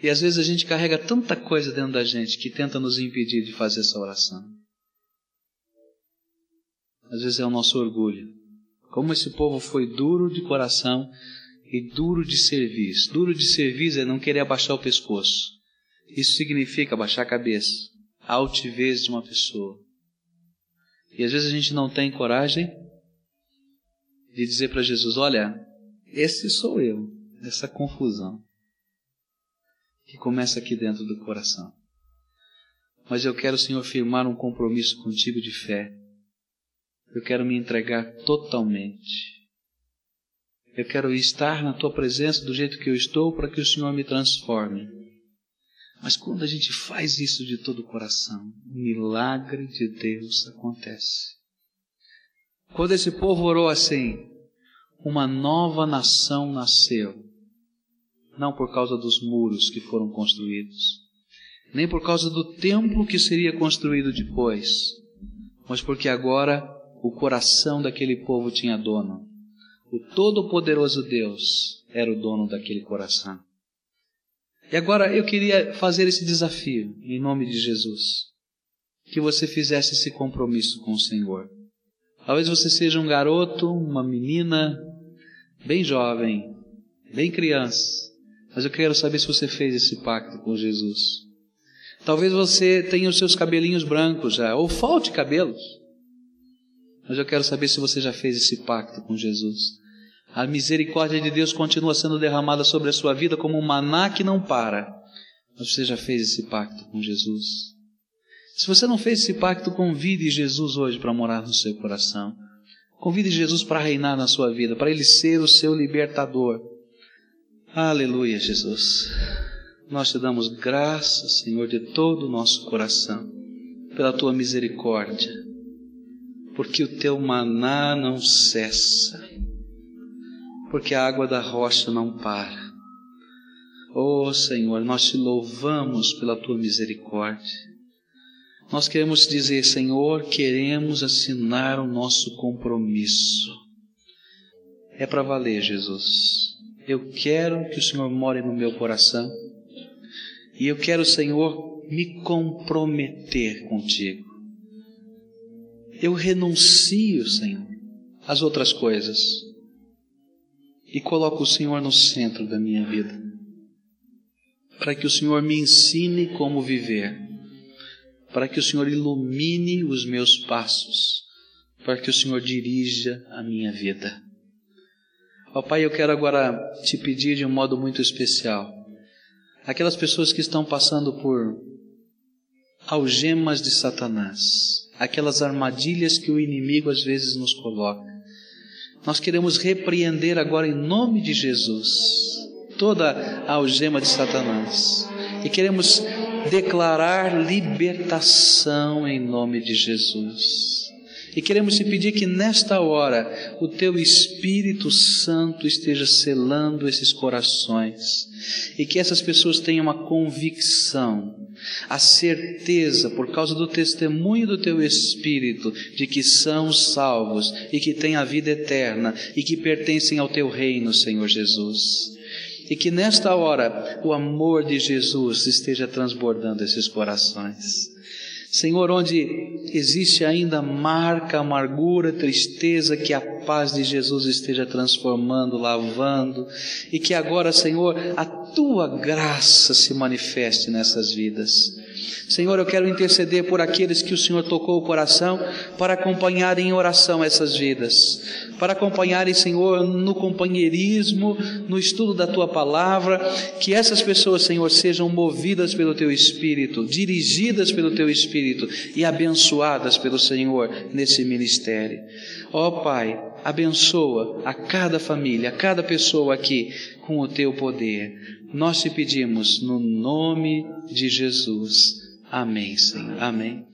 E 0.03 0.09
às 0.09 0.21
vezes 0.21 0.39
a 0.39 0.43
gente 0.43 0.67
carrega 0.67 0.99
tanta 0.99 1.37
coisa 1.37 1.73
dentro 1.73 1.93
da 1.93 2.05
gente 2.05 2.39
que 2.39 2.51
tenta 2.51 2.81
nos 2.81 2.99
impedir 2.99 3.45
de 3.45 3.53
fazer 3.53 3.81
essa 3.81 3.99
oração. 3.99 4.43
Às 7.11 7.23
vezes 7.23 7.41
é 7.41 7.47
o 7.47 7.51
nosso 7.51 7.79
orgulho. 7.79 8.29
Como 8.91 9.13
esse 9.13 9.31
povo 9.31 9.61
foi 9.61 9.87
duro 9.87 10.33
de 10.33 10.43
coração 10.43 11.11
e 11.67 11.91
duro 11.95 12.25
de 12.25 12.37
serviço. 12.37 13.13
Duro 13.13 13.35
de 13.35 13.45
serviço 13.45 14.01
é 14.01 14.05
não 14.05 14.19
querer 14.19 14.41
abaixar 14.41 14.75
o 14.75 14.79
pescoço. 14.79 15.54
Isso 16.07 16.37
significa 16.37 16.97
baixar 16.97 17.23
a 17.23 17.27
cabeça, 17.27 17.91
a 18.21 18.35
altivez 18.35 19.05
de 19.05 19.11
uma 19.11 19.23
pessoa. 19.23 19.79
E 21.17 21.23
às 21.25 21.33
vezes 21.33 21.49
a 21.49 21.57
gente 21.57 21.73
não 21.73 21.89
tem 21.89 22.11
coragem 22.11 22.67
de 24.33 24.45
dizer 24.45 24.69
para 24.69 24.83
Jesus: 24.83 25.17
Olha, 25.17 25.55
esse 26.07 26.51
sou 26.51 26.81
eu, 26.81 27.09
essa 27.43 27.69
confusão 27.69 28.43
que 30.05 30.17
começa 30.17 30.59
aqui 30.59 30.77
dentro 30.77 31.05
do 31.05 31.19
coração. 31.25 31.73
Mas 33.09 33.25
eu 33.25 33.35
quero, 33.35 33.59
Senhor, 33.59 33.83
firmar 33.83 34.27
um 34.27 34.35
compromisso 34.35 35.03
contigo 35.03 35.41
de 35.41 35.51
fé. 35.51 35.93
Eu 37.15 37.23
quero 37.23 37.45
me 37.45 37.57
entregar 37.57 38.13
totalmente. 38.25 39.35
Eu 40.77 40.85
quero 40.85 41.15
estar 41.15 41.63
na 41.63 41.73
tua 41.73 41.93
presença 41.93 42.45
do 42.45 42.55
jeito 42.55 42.79
que 42.79 42.91
eu 42.91 42.95
estou 42.95 43.33
para 43.33 43.49
que 43.49 43.61
o 43.61 43.65
Senhor 43.65 43.93
me 43.93 44.03
transforme. 44.03 45.04
Mas 46.03 46.17
quando 46.17 46.43
a 46.43 46.47
gente 46.47 46.73
faz 46.73 47.19
isso 47.19 47.45
de 47.45 47.59
todo 47.59 47.81
o 47.81 47.85
coração, 47.85 48.53
o 48.67 48.75
milagre 48.75 49.67
de 49.67 49.89
Deus 49.89 50.47
acontece. 50.49 51.35
Quando 52.75 52.93
esse 52.93 53.11
povo 53.13 53.45
orou 53.45 53.69
assim, 53.69 54.29
uma 55.05 55.27
nova 55.27 55.87
nação 55.87 56.53
nasceu. 56.53 57.25
Não 58.37 58.53
por 58.53 58.73
causa 58.73 58.97
dos 58.97 59.23
muros 59.23 59.71
que 59.71 59.81
foram 59.81 60.11
construídos, 60.11 61.05
nem 61.73 61.89
por 61.89 62.03
causa 62.03 62.29
do 62.29 62.55
templo 62.55 63.07
que 63.07 63.19
seria 63.19 63.57
construído 63.57 64.13
depois, 64.13 64.93
mas 65.69 65.81
porque 65.81 66.09
agora 66.09 66.69
o 67.03 67.13
coração 67.13 67.81
daquele 67.81 68.17
povo 68.25 68.51
tinha 68.51 68.77
dono. 68.77 69.29
O 69.93 69.99
Todo-Poderoso 69.99 71.03
Deus 71.03 71.85
era 71.91 72.11
o 72.11 72.21
dono 72.21 72.49
daquele 72.49 72.81
coração. 72.81 73.39
E 74.75 74.77
agora 74.77 75.15
eu 75.15 75.25
queria 75.25 75.73
fazer 75.75 76.09
esse 76.09 76.25
desafio, 76.25 76.97
em 77.05 77.21
nome 77.21 77.47
de 77.47 77.57
Jesus. 77.57 78.25
Que 79.05 79.21
você 79.21 79.47
fizesse 79.47 79.93
esse 79.93 80.11
compromisso 80.11 80.81
com 80.81 80.91
o 80.91 80.99
Senhor. 80.99 81.49
Talvez 82.27 82.49
você 82.49 82.69
seja 82.69 82.99
um 82.99 83.07
garoto, 83.07 83.71
uma 83.71 84.03
menina, 84.03 84.77
bem 85.65 85.85
jovem, 85.85 86.57
bem 87.15 87.31
criança, 87.31 88.11
mas 88.53 88.65
eu 88.65 88.71
quero 88.73 88.97
saber 88.97 89.21
se 89.21 89.29
você 89.29 89.47
fez 89.47 89.77
esse 89.77 90.03
pacto 90.03 90.41
com 90.41 90.57
Jesus. 90.57 91.21
Talvez 92.05 92.33
você 92.33 92.83
tenha 92.83 93.09
os 93.09 93.17
seus 93.17 93.37
cabelinhos 93.37 93.85
brancos 93.85 94.35
já, 94.35 94.57
ou 94.57 94.69
falte 94.69 95.13
cabelos, 95.13 95.63
mas 97.09 97.17
eu 97.17 97.25
quero 97.25 97.45
saber 97.45 97.69
se 97.69 97.79
você 97.79 98.01
já 98.01 98.13
fez 98.13 98.39
esse 98.39 98.65
pacto 98.65 99.01
com 99.03 99.17
Jesus. 99.17 99.79
A 100.35 100.47
misericórdia 100.47 101.21
de 101.21 101.31
Deus 101.31 101.53
continua 101.53 101.95
sendo 101.95 102.19
derramada 102.19 102.65
sobre 102.65 102.89
a 102.89 102.93
sua 102.93 103.15
vida 103.15 103.37
como 103.37 103.57
um 103.57 103.65
maná 103.65 104.11
que 104.11 104.25
não 104.25 104.41
para. 104.41 104.93
Mas 105.57 105.73
você 105.73 105.85
já 105.85 105.97
fez 105.97 106.23
esse 106.23 106.49
pacto 106.49 106.85
com 106.91 107.01
Jesus. 107.01 107.75
Se 108.57 108.67
você 108.67 108.87
não 108.87 108.99
fez 108.99 109.21
esse 109.21 109.35
pacto, 109.35 109.71
convide 109.71 110.29
Jesus 110.31 110.77
hoje 110.77 110.99
para 110.99 111.15
morar 111.15 111.43
no 111.43 111.55
seu 111.55 111.75
coração. 111.77 112.35
Convide 112.99 113.31
Jesus 113.31 113.63
para 113.63 113.79
reinar 113.79 114.17
na 114.17 114.27
sua 114.27 114.53
vida, 114.53 114.75
para 114.75 114.91
Ele 114.91 115.05
ser 115.05 115.41
o 115.41 115.47
seu 115.47 115.75
libertador. 115.75 116.61
Aleluia, 117.73 118.39
Jesus. 118.39 119.11
Nós 119.89 120.11
te 120.11 120.19
damos 120.19 120.49
graças, 120.49 121.41
Senhor, 121.41 121.69
de 121.69 121.81
todo 121.93 122.27
o 122.27 122.31
nosso 122.31 122.65
coração, 122.67 123.31
pela 123.95 124.13
tua 124.13 124.33
misericórdia 124.33 125.45
porque 126.55 126.85
o 126.85 126.99
teu 126.99 127.19
maná 127.19 127.95
não 127.97 128.19
cessa, 128.19 129.29
porque 130.75 130.93
a 130.93 131.07
água 131.07 131.29
da 131.29 131.41
rocha 131.41 131.89
não 131.93 132.19
para. 132.19 132.61
Oh 133.95 134.35
Senhor, 134.35 134.85
nós 134.85 135.09
te 135.09 135.17
louvamos 135.17 136.15
pela 136.15 136.35
tua 136.35 136.59
misericórdia. 136.59 137.61
Nós 138.73 138.89
queremos 138.89 139.29
dizer, 139.29 139.63
Senhor, 139.63 140.25
queremos 140.25 141.05
assinar 141.05 141.79
o 141.79 141.87
nosso 141.87 142.35
compromisso. 142.35 143.53
É 144.99 145.07
para 145.07 145.23
valer, 145.23 145.63
Jesus. 145.63 146.57
Eu 146.89 147.09
quero 147.13 147.71
que 147.71 147.79
o 147.79 147.83
Senhor 147.83 148.11
more 148.11 148.43
no 148.43 148.53
meu 148.53 148.77
coração. 148.77 149.31
E 150.59 150.67
eu 150.67 150.77
quero, 150.77 151.05
Senhor, 151.05 151.87
me 151.89 152.21
comprometer 152.23 153.69
contigo. 153.69 154.29
Eu 156.03 156.15
renuncio, 156.15 157.29
Senhor, 157.29 157.65
às 158.27 158.43
outras 158.43 158.73
coisas 158.73 159.44
e 160.95 161.01
coloco 161.01 161.43
o 161.43 161.47
Senhor 161.47 161.83
no 161.83 161.91
centro 161.91 162.47
da 162.47 162.57
minha 162.57 162.87
vida, 162.87 163.21
para 164.79 164.95
que 164.95 165.09
o 165.09 165.11
Senhor 165.11 165.43
me 165.43 165.59
ensine 165.59 166.29
como 166.39 166.63
viver, 166.63 167.19
para 168.33 168.47
que 168.47 168.61
o 168.61 168.63
Senhor 168.63 168.87
ilumine 168.87 169.83
os 169.83 170.07
meus 170.07 170.39
passos, 170.39 171.25
para 171.85 172.01
que 172.01 172.09
o 172.09 172.13
Senhor 172.13 172.41
dirija 172.41 173.27
a 173.31 173.43
minha 173.43 173.73
vida. 173.73 174.23
Ó 175.53 175.63
Pai, 175.63 175.85
eu 175.85 175.91
quero 175.91 176.13
agora 176.13 176.57
te 176.85 176.97
pedir 176.97 177.35
de 177.35 177.45
um 177.45 177.51
modo 177.51 177.77
muito 177.77 178.01
especial, 178.01 178.73
aquelas 179.67 179.97
pessoas 179.97 180.33
que 180.33 180.41
estão 180.41 180.65
passando 180.65 181.13
por 181.21 181.61
algemas 182.87 183.61
de 183.61 183.73
Satanás, 183.73 184.89
aquelas 184.97 185.43
armadilhas 185.43 186.19
que 186.19 186.31
o 186.31 186.39
inimigo 186.39 186.89
às 186.89 187.03
vezes 187.03 187.35
nos 187.35 187.53
coloca. 187.55 188.14
Nós 189.07 189.21
queremos 189.21 189.59
repreender 189.59 190.39
agora 190.39 190.67
em 190.67 190.75
nome 190.75 191.21
de 191.21 191.33
Jesus 191.35 192.35
toda 192.79 193.11
a 193.47 193.53
algema 193.53 194.01
de 194.01 194.09
Satanás 194.09 195.09
e 195.45 195.49
queremos 195.49 196.03
declarar 196.51 197.45
libertação 197.47 199.07
em 199.07 199.19
nome 199.21 199.61
de 199.61 199.75
Jesus. 199.75 200.93
E 201.37 201.43
queremos 201.43 201.77
te 201.77 201.85
pedir 201.85 202.13
que 202.13 202.27
nesta 202.27 202.81
hora 202.81 203.57
o 203.61 203.67
teu 203.67 203.99
Espírito 203.99 204.91
Santo 204.91 205.67
esteja 205.67 206.07
selando 206.07 206.89
esses 206.89 207.13
corações 207.13 208.29
e 208.79 208.87
que 208.87 209.01
essas 209.01 209.21
pessoas 209.21 209.59
tenham 209.59 209.83
uma 209.83 210.07
convicção, 210.07 211.44
a 211.89 211.99
certeza, 211.99 213.11
por 213.11 213.31
causa 213.31 213.55
do 213.55 213.67
testemunho 213.67 214.47
do 214.47 214.59
teu 214.59 214.83
Espírito, 214.83 215.73
de 215.97 216.07
que 216.07 216.23
são 216.23 216.73
salvos 216.73 217.53
e 217.73 217.81
que 217.81 217.95
têm 217.95 218.17
a 218.17 218.25
vida 218.25 218.51
eterna 218.51 219.15
e 219.37 219.43
que 219.43 219.57
pertencem 219.57 220.19
ao 220.19 220.29
teu 220.29 220.49
reino, 220.49 220.93
Senhor 220.93 221.29
Jesus. 221.29 222.15
E 222.69 222.77
que 222.77 222.91
nesta 222.91 223.35
hora 223.35 224.01
o 224.03 224.13
amor 224.13 224.65
de 224.65 224.79
Jesus 224.79 225.47
esteja 225.47 225.87
transbordando 225.87 226.65
esses 226.65 226.89
corações. 226.89 227.95
Senhor, 228.55 228.89
onde 228.89 229.65
existe 229.73 230.25
ainda 230.25 230.63
marca, 230.63 231.41
amargura, 231.41 232.13
tristeza, 232.13 232.97
que 232.97 233.13
a 233.13 233.21
paz 233.21 233.75
de 233.75 233.83
Jesus 233.83 234.27
esteja 234.27 234.65
transformando, 234.65 235.59
lavando, 235.59 236.47
e 236.93 237.01
que 237.01 237.15
agora, 237.15 237.51
Senhor, 237.51 237.97
a 238.17 238.25
tua 238.55 238.89
graça 238.89 239.75
se 239.75 239.93
manifeste 239.93 240.71
nessas 240.71 241.13
vidas. 241.13 241.75
Senhor, 242.29 242.59
eu 242.59 242.65
quero 242.65 242.89
interceder 242.89 243.45
por 243.45 243.61
aqueles 243.61 244.01
que 244.01 244.15
o 244.15 244.19
Senhor 244.19 244.43
tocou 244.45 244.79
o 244.79 244.83
coração 244.83 245.39
para 245.77 245.95
acompanharem 245.95 246.69
em 246.69 246.73
oração 246.73 247.23
essas 247.23 247.57
vidas, 247.57 248.23
para 248.59 248.73
acompanharem, 248.73 249.35
Senhor, 249.35 249.87
no 249.87 250.15
companheirismo, 250.15 251.37
no 251.69 251.79
estudo 251.79 252.15
da 252.15 252.27
tua 252.27 252.49
palavra, 252.49 253.19
que 253.61 253.75
essas 253.75 254.01
pessoas, 254.01 254.43
Senhor, 254.43 254.71
sejam 254.71 255.09
movidas 255.09 255.75
pelo 255.75 255.95
teu 255.95 256.11
Espírito, 256.11 256.87
dirigidas 256.87 257.71
pelo 257.71 257.91
teu 257.91 258.09
Espírito 258.09 258.69
e 258.97 259.05
abençoadas 259.05 259.99
pelo 259.99 260.19
Senhor 260.19 260.71
nesse 260.93 261.25
ministério. 261.25 262.01
Ó 262.53 262.69
oh, 262.69 262.73
Pai, 262.83 263.21
abençoa 263.45 264.41
a 264.45 264.55
cada 264.55 264.99
família, 264.99 265.51
a 265.51 265.53
cada 265.53 265.83
pessoa 265.83 266.35
aqui 266.35 266.71
com 267.03 267.21
o 267.21 267.29
teu 267.29 267.53
poder. 267.53 268.44
Nós 268.55 268.81
te 268.81 268.89
pedimos 268.89 269.61
no 269.61 269.81
nome 269.81 270.65
de 270.87 271.09
Jesus. 271.09 272.01
Amém, 272.31 272.77
Senhor. 272.77 273.21
Amém. 273.21 273.67